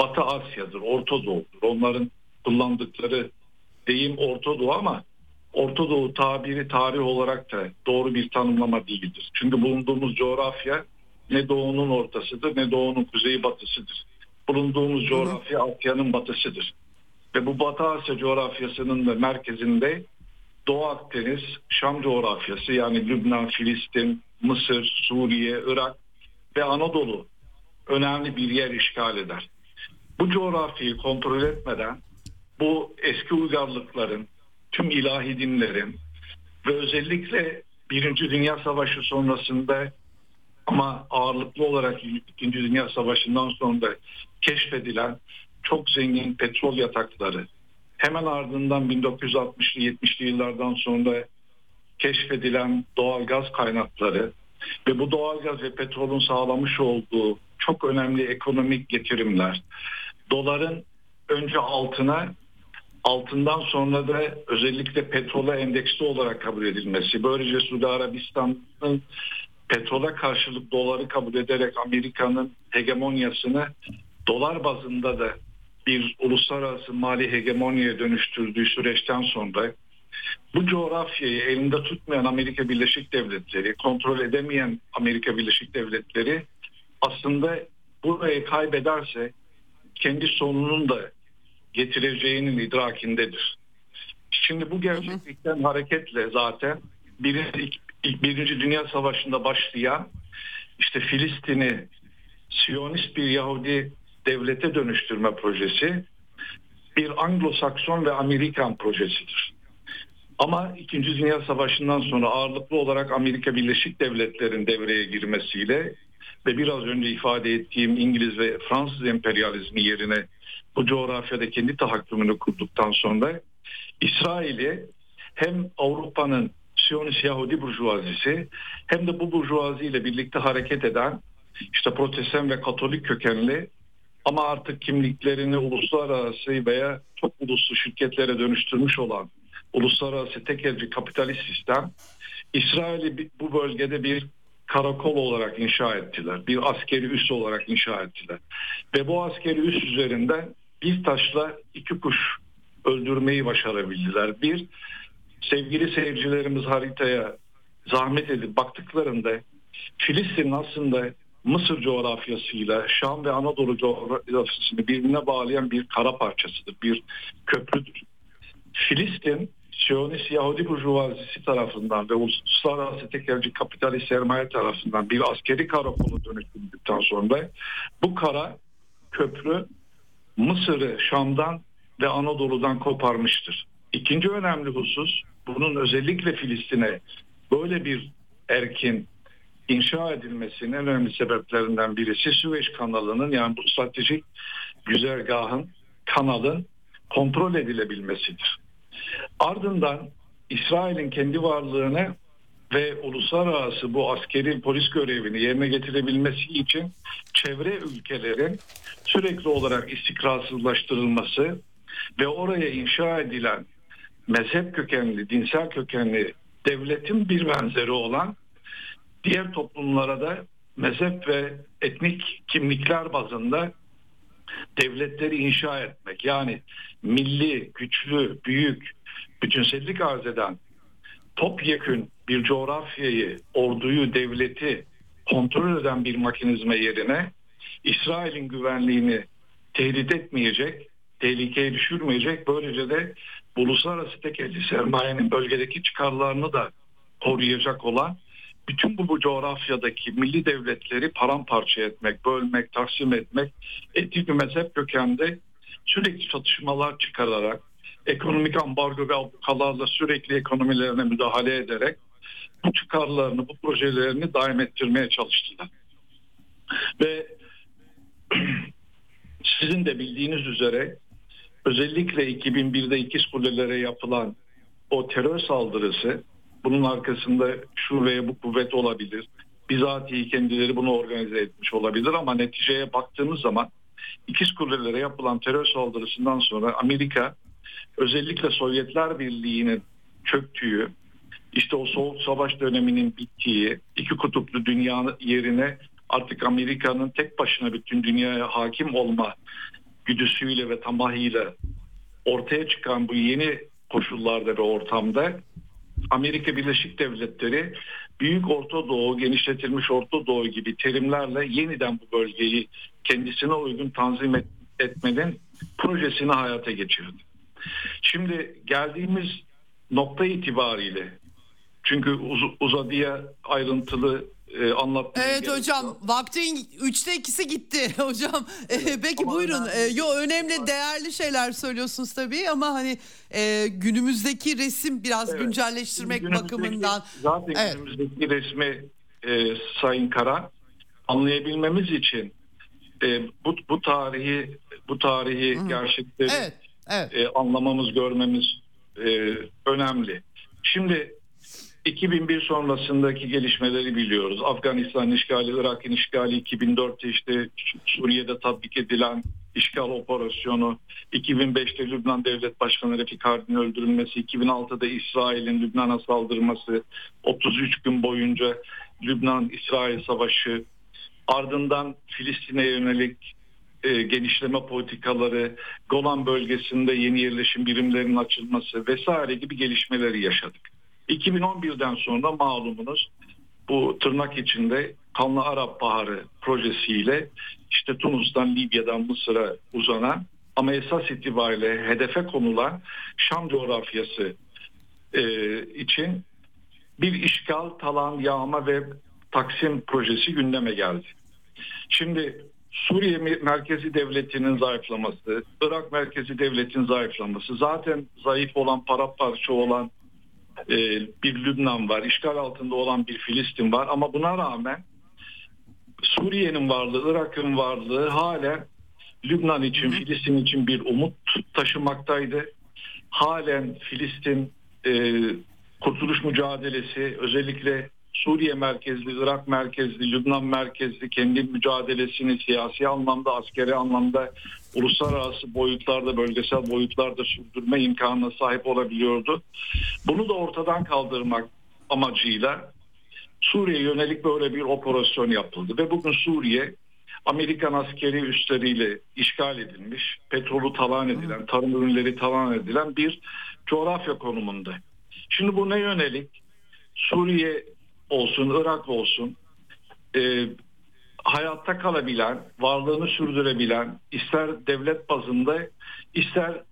[0.00, 1.62] Batı Asya'dır, Orta Doğu'dur.
[1.62, 2.10] Onların
[2.44, 3.30] kullandıkları
[3.86, 5.04] deyim Orta Doğu ama
[5.52, 9.30] Orta Doğu tabiri tarih olarak da doğru bir tanımlama değildir.
[9.34, 10.84] Çünkü bulunduğumuz coğrafya
[11.30, 14.06] ne doğunun ortasıdır ne doğunun kuzeyi batısıdır.
[14.48, 16.74] Bulunduğumuz coğrafya Asya'nın batısıdır.
[17.34, 20.04] Ve bu Batı Asya coğrafyasının da merkezinde
[20.66, 25.96] Doğu Akdeniz, Şam coğrafyası yani Lübnan, Filistin, Mısır, Suriye, Irak
[26.56, 27.26] ve Anadolu
[27.86, 29.48] önemli bir yer işgal eder.
[30.20, 31.98] Bu coğrafyayı kontrol etmeden
[32.60, 34.28] bu eski uygarlıkların,
[34.72, 35.96] tüm ilahi dinlerin
[36.66, 39.92] ve özellikle Birinci Dünya Savaşı sonrasında
[40.66, 43.96] ama ağırlıklı olarak İkinci Dünya Savaşı'ndan sonra
[44.40, 45.18] keşfedilen
[45.70, 47.46] çok zengin petrol yatakları,
[47.98, 51.24] hemen ardından 1960'lı 70'li yıllardan sonra
[51.98, 54.32] keşfedilen doğal gaz kaynakları
[54.86, 59.62] ve bu doğal gaz ve petrolün sağlamış olduğu çok önemli ekonomik getirimler,
[60.30, 60.84] doların
[61.28, 62.34] önce altına
[63.04, 67.22] altından sonra da özellikle petrola endeksli olarak kabul edilmesi.
[67.22, 69.02] Böylece Suudi Arabistan'ın
[69.68, 73.66] petrola karşılık doları kabul ederek Amerika'nın hegemonyasını
[74.26, 75.34] dolar bazında da
[75.88, 79.72] bir uluslararası mali hegemonyaya dönüştürdüğü süreçten sonra
[80.54, 86.42] bu coğrafyayı elinde tutmayan Amerika Birleşik Devletleri, kontrol edemeyen Amerika Birleşik Devletleri
[87.00, 87.58] aslında
[88.04, 89.32] burayı kaybederse
[89.94, 91.10] kendi sonunun da
[91.72, 93.58] getireceğinin idrakindedir.
[94.30, 96.80] Şimdi bu gerçeklikten hareketle zaten
[97.20, 97.70] birinci,
[98.04, 100.08] birinci Dünya Savaşı'nda başlayan
[100.78, 101.88] işte Filistin'i
[102.50, 103.92] Siyonist bir Yahudi
[104.28, 106.04] devlete dönüştürme projesi
[106.96, 109.54] bir Anglo-Sakson ve Amerikan projesidir.
[110.38, 115.94] Ama İkinci Dünya Savaşı'ndan sonra ağırlıklı olarak Amerika Birleşik Devletleri'nin devreye girmesiyle
[116.46, 120.26] ve biraz önce ifade ettiğim İngiliz ve Fransız emperyalizmi yerine
[120.76, 123.40] bu coğrafyada kendi tahakkümünü kurduktan sonra
[124.00, 124.86] İsrail'i
[125.34, 128.48] hem Avrupa'nın Siyonist Yahudi burjuvazisi
[128.86, 131.20] hem de bu burjuvazi ile birlikte hareket eden
[131.72, 133.68] işte protestan ve katolik kökenli
[134.24, 139.30] ama artık kimliklerini uluslararası veya çok uluslu şirketlere dönüştürmüş olan
[139.72, 141.90] uluslararası tekelci kapitalist sistem
[142.52, 144.26] İsrail'i bu bölgede bir
[144.66, 146.46] karakol olarak inşa ettiler.
[146.46, 148.38] Bir askeri üs olarak inşa ettiler.
[148.96, 152.16] Ve bu askeri üs üzerinden bir taşla iki kuş
[152.84, 154.42] öldürmeyi başarabildiler.
[154.42, 154.64] Bir,
[155.40, 157.36] sevgili seyircilerimiz haritaya
[157.86, 159.40] zahmet edip baktıklarında
[159.98, 161.10] Filistin aslında
[161.44, 167.02] Mısır coğrafyasıyla Şam ve Anadolu coğrafyasını birbirine bağlayan bir kara parçasıdır, bir
[167.46, 168.02] köprüdür.
[168.72, 169.50] Filistin
[169.86, 177.50] Siyonist Yahudi burjuvazisi tarafından ve uluslararası tekelci kapitalist sermaye tarafından bir askeri karakolu dönüştürüldükten sonra
[178.02, 178.56] bu kara
[179.12, 179.66] köprü
[180.36, 181.60] Mısır'ı Şam'dan
[182.00, 183.66] ve Anadolu'dan koparmıştır.
[183.92, 187.00] İkinci önemli husus bunun özellikle Filistin'e
[187.52, 188.10] böyle bir
[188.48, 189.06] erkin
[189.68, 194.24] inşa edilmesinin en önemli sebeplerinden birisi Süveyş kanalının yani bu stratejik
[194.84, 195.68] güzergahın
[196.04, 196.66] kanalın
[197.10, 198.58] kontrol edilebilmesidir.
[199.38, 200.08] Ardından
[200.50, 202.14] İsrail'in kendi varlığını
[202.74, 206.92] ve uluslararası bu askeri polis görevini yerine getirebilmesi için
[207.34, 208.58] çevre ülkelerin
[209.04, 211.58] sürekli olarak istikrarsızlaştırılması
[212.20, 213.66] ve oraya inşa edilen
[214.28, 216.32] mezhep kökenli, dinsel kökenli
[216.66, 218.36] devletin bir benzeri olan
[219.24, 220.46] diğer toplumlara da
[220.76, 223.72] mezhep ve etnik kimlikler bazında
[224.82, 226.24] devletleri inşa etmek.
[226.24, 226.62] Yani
[227.02, 228.90] milli, güçlü, büyük,
[229.42, 230.58] bütünsellik arz eden
[231.36, 234.86] topyekün bir coğrafyayı, orduyu, devleti
[235.30, 237.30] kontrol eden bir makinizme yerine
[237.84, 239.24] İsrail'in güvenliğini
[239.74, 240.88] tehdit etmeyecek,
[241.20, 243.14] tehlikeye düşürmeyecek, böylece de
[243.56, 246.70] uluslararası tekelci sermayenin bölgedeki çıkarlarını da
[247.20, 248.16] koruyacak olan
[248.68, 253.52] bütün bu, bu coğrafyadaki milli devletleri paramparça etmek, bölmek, taksim etmek,
[253.94, 255.38] etnik ve mezhep kökende
[255.84, 257.62] sürekli çatışmalar çıkararak,
[258.06, 261.98] ekonomik ambargo ve ablukalarla sürekli ekonomilerine müdahale ederek
[262.64, 265.68] bu çıkarlarını, bu projelerini daim ettirmeye çalıştılar.
[267.00, 267.26] Ve
[269.60, 270.96] sizin de bildiğiniz üzere
[271.64, 274.36] özellikle 2001'de ikiz kulelere yapılan
[274.90, 276.24] o terör saldırısı
[276.64, 279.28] bunun arkasında şu veya bu kuvvet olabilir.
[279.70, 283.68] Bizatihi kendileri bunu organize etmiş olabilir ama neticeye baktığımız zaman
[284.26, 287.34] ikiz kulelere yapılan terör saldırısından sonra Amerika
[287.96, 289.82] özellikle Sovyetler Birliği'nin
[290.24, 290.90] çöktüğü,
[291.52, 295.78] işte o soğuk savaş döneminin bittiği, iki kutuplu dünya yerine
[296.08, 299.34] artık Amerika'nın tek başına bütün dünyaya hakim olma
[300.04, 301.54] güdüsüyle ve tamahıyla
[302.24, 303.58] ortaya çıkan bu yeni
[303.90, 305.40] koşullarda ve ortamda
[306.10, 307.74] Amerika Birleşik Devletleri
[308.20, 312.68] Büyük Orta Doğu, genişletilmiş Orta Doğu gibi terimlerle yeniden bu bölgeyi
[313.04, 314.46] kendisine uygun tanzim et,
[314.78, 315.40] etmenin
[315.78, 317.22] projesini hayata geçirdi.
[318.02, 319.26] Şimdi geldiğimiz
[319.90, 321.18] nokta itibariyle
[321.82, 325.98] çünkü uz, uzadıya ayrıntılı e, anlatmaya Evet hocam yok.
[326.02, 328.46] vaktin üçte ikisi gitti hocam.
[328.68, 329.66] E, peki Ama buyurun.
[329.76, 332.98] E, yo önemli değerli şeyler söylüyorsunuz tabii ama hani
[333.34, 335.40] e, günümüzdeki resim biraz Evet.
[335.40, 337.04] güncelleştirmek Günümüzdeki- bakımından.
[337.22, 337.74] Zaten Evet.
[337.76, 338.84] günümüzdeki resmi
[339.28, 340.50] e, Sayın Kara
[341.08, 342.32] anlayabilmemiz için
[343.02, 344.58] e, bu, bu tarihi
[344.88, 346.52] bu tarihi gerçekleri Evet.
[346.90, 347.14] Evet.
[347.14, 348.44] e, anlamamız, görmemiz
[348.96, 349.08] e,
[349.66, 350.22] önemli.
[350.62, 351.14] Şimdi
[351.88, 354.40] 2001 sonrasındaki gelişmeleri biliyoruz.
[354.44, 357.48] Afganistan işgali, Irak'ın işgali, 2004'te işte
[357.86, 359.22] Suriye'de tatbik edilen
[359.54, 360.78] işgal operasyonu,
[361.12, 366.82] 2005'te Lübnan Devlet Başkanı Refik Hardin öldürülmesi, 2006'da İsrail'in Lübnan'a saldırması,
[367.22, 368.58] 33 gün boyunca
[369.02, 370.64] Lübnan-İsrail savaşı,
[371.26, 373.34] ardından Filistin'e yönelik
[373.82, 375.56] e, genişleme politikaları,
[375.88, 380.77] Golan bölgesinde yeni yerleşim birimlerinin açılması vesaire gibi gelişmeleri yaşadık.
[381.08, 383.08] 2011'den sonra malumunuz
[383.68, 387.28] bu tırnak içinde Kanlı Arap Baharı projesiyle
[387.70, 390.24] işte Tunus'tan Libya'dan Mısır'a uzanan
[390.56, 392.80] ama esas itibariyle hedefe konulan
[393.16, 394.36] Şam coğrafyası
[395.12, 395.22] e,
[395.62, 396.22] için
[397.00, 398.82] bir işgal, talan, yağma ve
[399.30, 401.06] taksim projesi gündeme geldi.
[401.88, 409.90] Şimdi Suriye merkezi devletinin zayıflaması, Irak merkezi devletin zayıflaması, zaten zayıf olan, paramparça olan
[410.68, 410.76] e,
[411.22, 414.84] bir Lübnan var, işgal altında olan bir Filistin var ama buna rağmen
[416.02, 418.66] Suriye'nin varlığı, Irak'ın varlığı hala
[419.24, 421.14] Lübnan için, Filistin için bir umut
[421.54, 422.52] taşımaktaydı.
[423.10, 424.52] Halen Filistin
[424.86, 425.22] e,
[425.80, 434.32] kurtuluş mücadelesi özellikle Suriye merkezli, Irak merkezli, Lübnan merkezli kendi mücadelesini siyasi anlamda, askeri anlamda,
[434.78, 439.42] uluslararası boyutlarda, bölgesel boyutlarda sürdürme imkanına sahip olabiliyordu.
[440.06, 441.48] Bunu da ortadan kaldırmak
[441.90, 442.72] amacıyla
[443.40, 446.74] Suriye yönelik böyle bir operasyon yapıldı ve bugün Suriye
[447.24, 453.20] Amerikan askeri üsleriyle işgal edilmiş, petrolü talan edilen, tarım ürünleri talan edilen bir
[453.66, 454.74] coğrafya konumunda.
[455.28, 456.28] Şimdi bu ne yönelik?
[456.94, 457.64] Suriye
[458.10, 459.36] olsun, Irak olsun
[460.16, 460.46] e,
[461.24, 465.58] hayatta kalabilen, varlığını sürdürebilen, ister devlet bazında
[466.14, 466.62] ister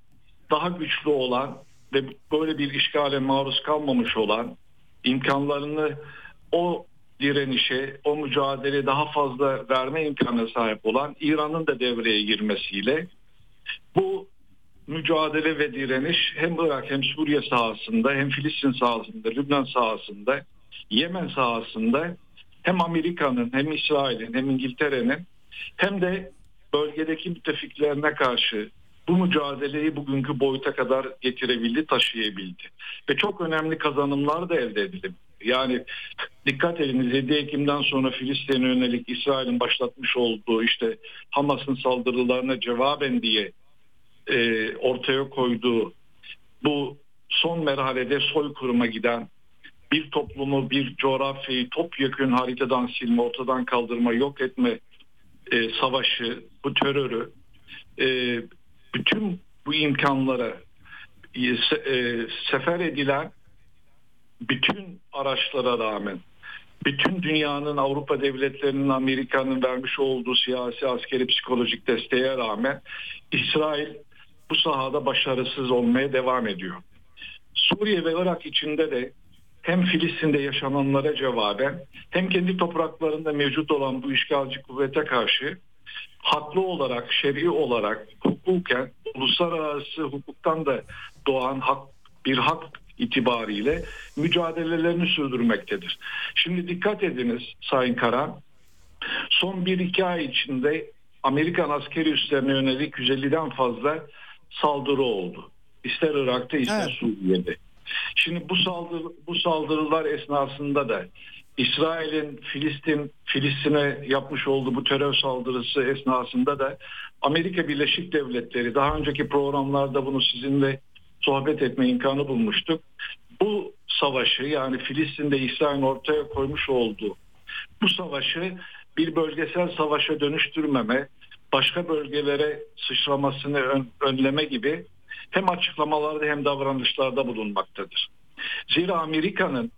[0.51, 1.59] daha güçlü olan
[1.93, 4.56] ve böyle bir işgale maruz kalmamış olan
[5.05, 5.98] imkanlarını
[6.52, 6.86] o
[7.20, 13.06] direnişe, o mücadele daha fazla verme imkanına sahip olan İran'ın da devreye girmesiyle
[13.97, 14.28] bu
[14.86, 20.40] mücadele ve direniş hem Irak hem Suriye sahasında hem Filistin sahasında, Lübnan sahasında,
[20.90, 22.16] Yemen sahasında
[22.66, 25.26] hem Amerika'nın hem İsrail'in hem İngiltere'nin
[25.76, 26.32] hem de
[26.74, 28.70] bölgedeki müttefiklerine karşı
[29.09, 32.62] bu mücadeleyi bugünkü boyuta kadar getirebildi, taşıyabildi.
[33.09, 35.12] Ve çok önemli kazanımlar da elde edildi.
[35.44, 35.84] Yani
[36.47, 40.97] dikkat ediniz 7 Ekim'den sonra Filistin'e yönelik İsrail'in başlatmış olduğu işte
[41.30, 43.52] Hamas'ın saldırılarına cevaben diye
[44.26, 45.93] e, ortaya koyduğu
[46.64, 46.97] bu
[47.28, 49.28] son merhalede soykırıma giden
[49.92, 54.78] bir toplumu, bir coğrafyayı topyekün haritadan silme, ortadan kaldırma, yok etme
[55.52, 57.30] e, savaşı, bu terörü
[57.98, 58.06] e,
[58.94, 60.56] bütün bu imkanlara
[61.34, 61.46] e,
[61.92, 63.32] e, sefer edilen
[64.40, 66.18] bütün araçlara rağmen
[66.84, 72.80] bütün dünyanın Avrupa devletlerinin Amerika'nın vermiş olduğu siyasi askeri psikolojik desteğe rağmen
[73.32, 73.88] İsrail
[74.50, 76.76] bu sahada başarısız olmaya devam ediyor.
[77.54, 79.12] Suriye ve Irak içinde de
[79.66, 81.80] hem Filistin'de yaşananlara cevaben
[82.10, 85.59] hem kendi topraklarında mevcut olan bu işgalci kuvvete karşı
[86.18, 90.82] haklı olarak, şer'i olarak, hukuken, uluslararası hukuktan da
[91.26, 91.82] doğan hak,
[92.26, 92.62] bir hak
[92.98, 93.82] itibariyle
[94.16, 95.98] mücadelelerini sürdürmektedir.
[96.34, 98.38] Şimdi dikkat ediniz Sayın Kara,
[99.30, 100.90] son 1-2 ay içinde
[101.22, 104.06] Amerikan askeri üslerine yönelik 150'den fazla
[104.51, 105.51] saldırı oldu.
[105.84, 106.98] İster Irak'ta ister evet.
[107.01, 107.56] Suriye'de.
[108.16, 111.05] Şimdi bu saldırı bu saldırılar esnasında da
[111.56, 116.78] İsrail'in Filistin Filistin'e yapmış olduğu bu terör saldırısı esnasında da
[117.22, 120.80] Amerika Birleşik Devletleri daha önceki programlarda bunu sizinle
[121.20, 122.82] sohbet etme imkanı bulmuştuk.
[123.40, 127.16] Bu savaşı yani Filistin'de İsrail'in ortaya koymuş olduğu
[127.82, 128.52] bu savaşı
[128.97, 131.09] bir bölgesel savaşa dönüştürmeme,
[131.52, 134.86] başka bölgelere sıçramasını ön, önleme gibi
[135.30, 138.08] hem açıklamalarda hem davranışlarda bulunmaktadır.
[138.74, 139.72] Zira Amerika'nın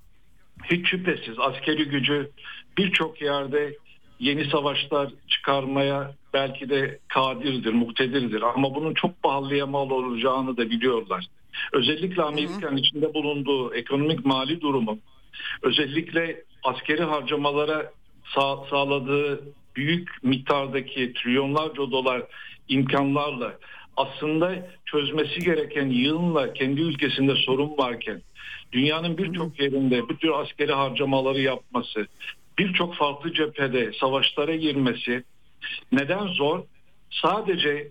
[0.64, 2.30] hiç şüphesiz askeri gücü
[2.78, 3.76] birçok yerde
[4.20, 11.24] yeni savaşlar çıkarmaya belki de kadirdir, muktedirdir ama bunun çok pahalıya mal olacağını da biliyorlar.
[11.72, 14.98] Özellikle Amerika'nın içinde bulunduğu ekonomik mali durumu,
[15.62, 17.92] özellikle askeri harcamalara
[18.34, 19.40] sağ, sağladığı
[19.76, 22.22] büyük miktardaki trilyonlarca dolar
[22.68, 23.58] imkanlarla
[23.98, 28.22] aslında çözmesi gereken yığınla kendi ülkesinde sorun varken
[28.72, 32.06] dünyanın birçok yerinde bu tür askeri harcamaları yapması,
[32.58, 35.24] birçok farklı cephede savaşlara girmesi
[35.92, 36.62] neden zor?
[37.10, 37.88] Sadece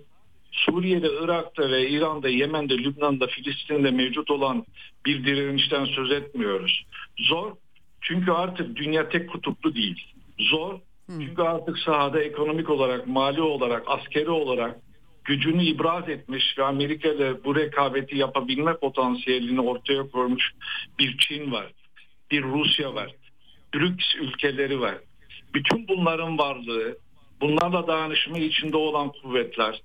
[0.52, 4.66] Suriye'de, Irak'ta ve İran'da, Yemen'de, Lübnan'da, Filistin'de mevcut olan
[5.06, 6.86] bir direnişten söz etmiyoruz.
[7.20, 7.52] Zor
[8.02, 10.14] çünkü artık dünya tek kutuplu değil.
[10.40, 14.80] Zor çünkü artık sahada ekonomik olarak, mali olarak, askeri olarak
[15.28, 20.52] gücünü ibraz etmiş ve Amerika ile bu rekabeti yapabilme potansiyelini ortaya koymuş
[21.00, 21.72] bir Çin var,
[22.32, 23.16] bir Rusya var,
[23.74, 24.96] BRICS ülkeleri var.
[25.54, 26.98] Bütün bunların varlığı,
[27.42, 29.82] bunlarla dayanışma içinde olan kuvvetler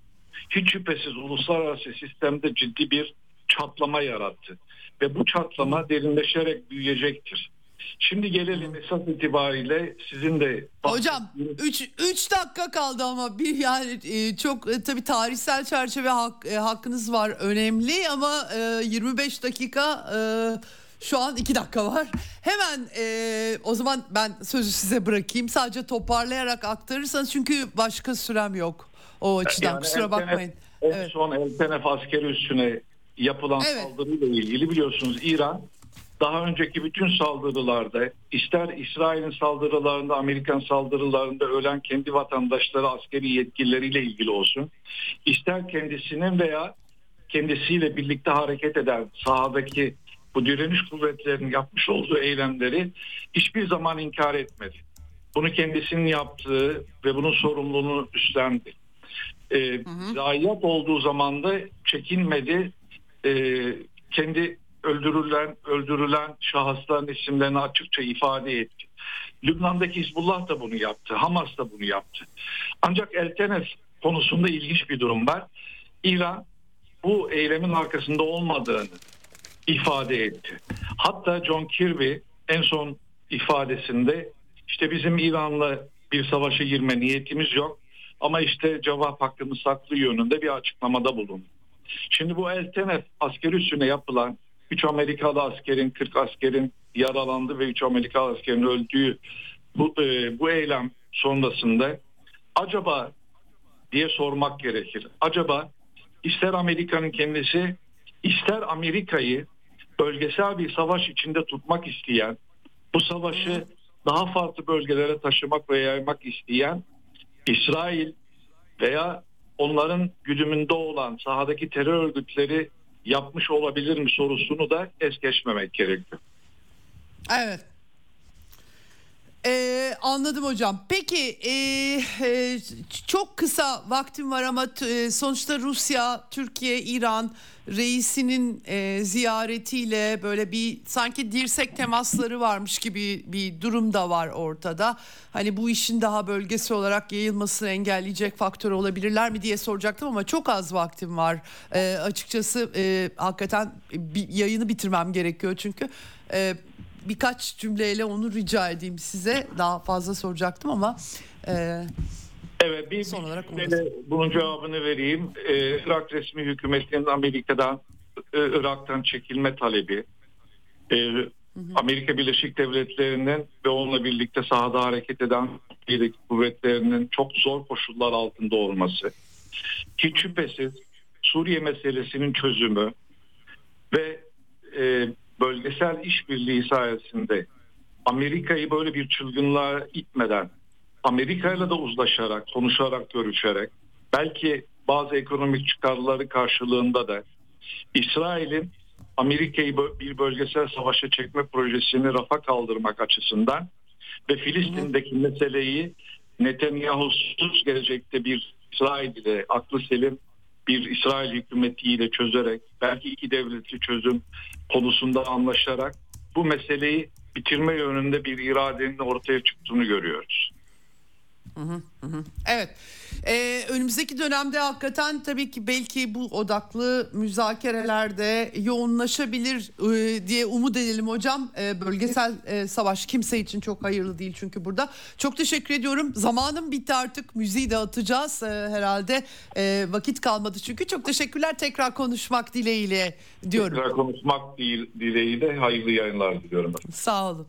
[0.51, 3.15] hiç şüphesiz uluslararası sistemde ciddi bir
[3.49, 4.59] çatlama yarattı.
[5.03, 7.51] Ve bu çatlama derinleşerek büyüyecektir.
[7.99, 10.69] Şimdi gelelim esas itibariyle sizin de...
[10.83, 16.47] Hocam 3 3 dakika kaldı ama bir yani e, çok e, tabii tarihsel çerçeve hak,
[16.47, 20.19] e, hakkınız var önemli ama e, 25 dakika e,
[21.01, 22.07] şu an 2 dakika var.
[22.43, 25.49] Hemen e, o zaman ben sözü size bırakayım.
[25.49, 28.91] Sadece toparlayarak aktarırsanız çünkü başka sürem yok.
[29.21, 30.53] O açıdan yani kusura bakmayın.
[30.83, 31.11] En evet.
[31.11, 32.81] son Eltenef askeri üssüne
[33.17, 33.83] yapılan evet.
[33.83, 35.61] saldırıyla ilgili biliyorsunuz İran
[36.23, 44.31] daha önceki bütün saldırılarda ister İsrail'in saldırılarında Amerikan saldırılarında ölen kendi vatandaşları askeri yetkilileriyle ilgili
[44.31, 44.71] olsun
[45.27, 46.75] ister kendisinin veya
[47.29, 49.95] kendisiyle birlikte hareket eden sahadaki
[50.35, 52.91] bu direniş kuvvetlerinin yapmış olduğu eylemleri
[53.35, 54.77] hiçbir zaman inkar etmedi.
[55.35, 58.73] Bunu kendisinin yaptığı ve bunun sorumluluğunu üstlendi.
[59.55, 59.81] Ee,
[60.15, 61.55] Zayiat olduğu zaman da
[61.85, 62.73] çekinmedi.
[63.25, 63.75] Ee,
[64.11, 68.87] kendi öldürülen öldürülen şahısların isimlerini açıkça ifade etti.
[69.45, 71.15] Lübnan'daki Hizbullah da bunu yaptı.
[71.15, 72.25] Hamas da bunu yaptı.
[72.83, 73.69] Ancak El Tenes
[74.03, 75.45] konusunda ilginç bir durum var.
[76.05, 76.45] İran
[77.05, 78.89] bu eylemin arkasında olmadığını
[79.67, 80.57] ifade etti.
[80.99, 82.15] Hatta John Kirby
[82.49, 82.97] en son
[83.31, 84.29] ifadesinde
[84.69, 85.79] işte bizim İran'la
[86.13, 87.79] bir savaşa girme niyetimiz yok
[88.21, 91.47] ama işte cevap hakkımız saklı yönünde bir açıklamada bulundu.
[92.11, 94.39] Şimdi bu Eltenef askeri üssüne yapılan
[94.73, 99.19] 3 Amerikalı askerin 40 askerin yaralandı ve 3 Amerikalı askerin öldüğü
[99.77, 101.99] bu, e, bu eylem sonrasında
[102.55, 103.13] acaba
[103.93, 105.07] diye sormak gerekir.
[105.21, 105.71] Acaba
[106.25, 107.77] ister Amerika'nın kendisi
[108.23, 109.47] ister Amerika'yı
[110.01, 112.39] bölgesel bir savaş içinde tutmak isteyen
[112.95, 113.65] bu savaşı
[114.07, 116.83] daha farklı bölgelere taşımak ve yaymak isteyen
[117.47, 118.13] İsrail
[118.81, 119.23] veya
[119.59, 122.69] onların güdümünde olan sahadaki terör örgütleri
[123.05, 126.21] yapmış olabilir mi sorusunu da es geçmemek gerekiyor.
[127.31, 127.72] Evet.
[129.47, 130.85] Ee, anladım hocam.
[130.89, 131.53] Peki e,
[132.21, 132.59] e,
[133.07, 137.31] çok kısa vaktim var ama e, sonuçta Rusya, Türkiye, İran
[137.69, 144.97] reisinin e, ziyaretiyle böyle bir sanki dirsek temasları varmış gibi bir durum da var ortada.
[145.33, 150.49] Hani bu işin daha bölgesi olarak yayılmasını engelleyecek faktör olabilirler mi diye soracaktım ama çok
[150.49, 151.39] az vaktim var.
[151.75, 155.89] E, açıkçası e, hakikaten bir yayını bitirmem gerekiyor çünkü.
[156.33, 156.57] E,
[157.09, 159.47] birkaç cümleyle onu rica edeyim size.
[159.59, 160.97] Daha fazla soracaktım ama
[161.49, 161.83] e,
[162.63, 163.45] Evet bir, Son olarak
[164.07, 165.31] bunun cevabını vereyim.
[165.49, 167.81] Ee, Irak resmi hükümetinin Amerika'dan
[168.33, 170.05] e, Irak'tan çekilme talebi
[170.91, 171.21] e, hı
[171.55, 171.63] hı.
[171.75, 175.49] Amerika Birleşik Devletleri'nin ve onunla birlikte sahada hareket eden
[176.29, 179.13] kuvvetlerinin çok zor koşullar altında olması
[179.99, 180.73] ki şüphesiz
[181.23, 182.93] Suriye meselesinin çözümü
[183.97, 184.21] ve
[184.79, 185.09] e,
[185.43, 187.47] bölgesel işbirliği sayesinde
[188.05, 190.51] Amerika'yı böyle bir çılgınlığa itmeden
[191.03, 193.71] Amerika ile de uzlaşarak, konuşarak, görüşerek
[194.13, 197.23] belki bazı ekonomik çıkarları karşılığında da
[197.95, 198.71] İsrail'in
[199.17, 203.69] Amerika'yı bir bölgesel savaşa çekme projesini rafa kaldırmak açısından
[204.31, 205.93] ve Filistin'deki meseleyi
[206.41, 210.19] Netanyahu'suz gelecekte bir İsrail ile aklı selim
[210.69, 214.23] bir İsrail hükümetiyle çözerek belki iki devletli çözüm
[214.73, 215.95] konusunda anlaşarak
[216.37, 220.52] bu meseleyi bitirme yönünde bir iradenin ortaya çıktığını görüyoruz.
[222.49, 222.69] Evet.
[223.27, 231.09] Ee, önümüzdeki dönemde hakikaten tabii ki belki bu odaklı müzakerelerde yoğunlaşabilir e, diye umut edelim
[231.09, 231.51] hocam.
[231.61, 234.91] E, bölgesel e, savaş kimse için çok hayırlı değil çünkü burada.
[235.19, 236.13] Çok teşekkür ediyorum.
[236.15, 237.37] Zamanım bitti artık.
[237.37, 239.25] Müziği dağıtacağız e, herhalde.
[239.57, 240.87] E, vakit kalmadı çünkü.
[240.87, 241.59] Çok teşekkürler.
[241.59, 243.15] Tekrar konuşmak dileğiyle
[243.51, 243.77] diyorum.
[243.77, 246.75] Tekrar konuşmak dileğiyle hayırlı yayınlar diliyorum.
[246.93, 247.47] Sağ olun.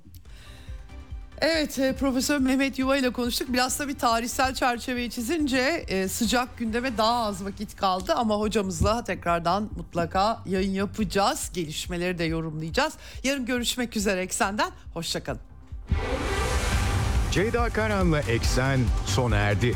[1.45, 3.53] Evet e, Profesör Mehmet Yuva ile konuştuk.
[3.53, 9.03] Biraz da bir tarihsel çerçeveyi çizince e, sıcak gündeme daha az vakit kaldı ama hocamızla
[9.03, 11.51] tekrardan mutlaka yayın yapacağız.
[11.53, 12.93] Gelişmeleri de yorumlayacağız.
[13.23, 14.71] Yarın görüşmek üzere Eksen'den.
[14.93, 15.39] Hoşçakalın.
[17.31, 19.75] Ceyda Karan'la Eksen sona erdi.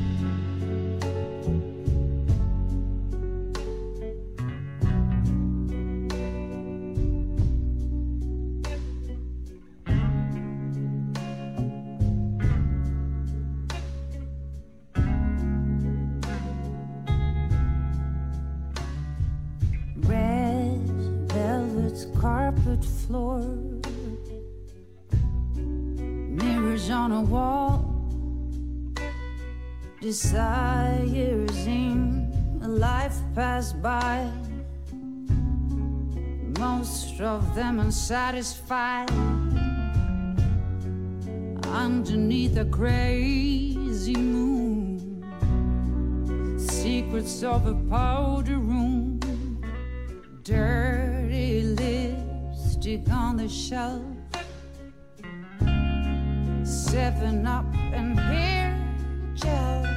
[30.01, 34.29] Desires in a life passed by.
[36.59, 39.09] Most of them unsatisfied.
[41.67, 45.23] Underneath a crazy moon,
[46.59, 49.19] secrets of a powder room,
[50.43, 51.20] dirty
[52.83, 54.01] lipstick on the shelf,
[56.63, 58.75] seven up and hair
[59.35, 59.90] gel.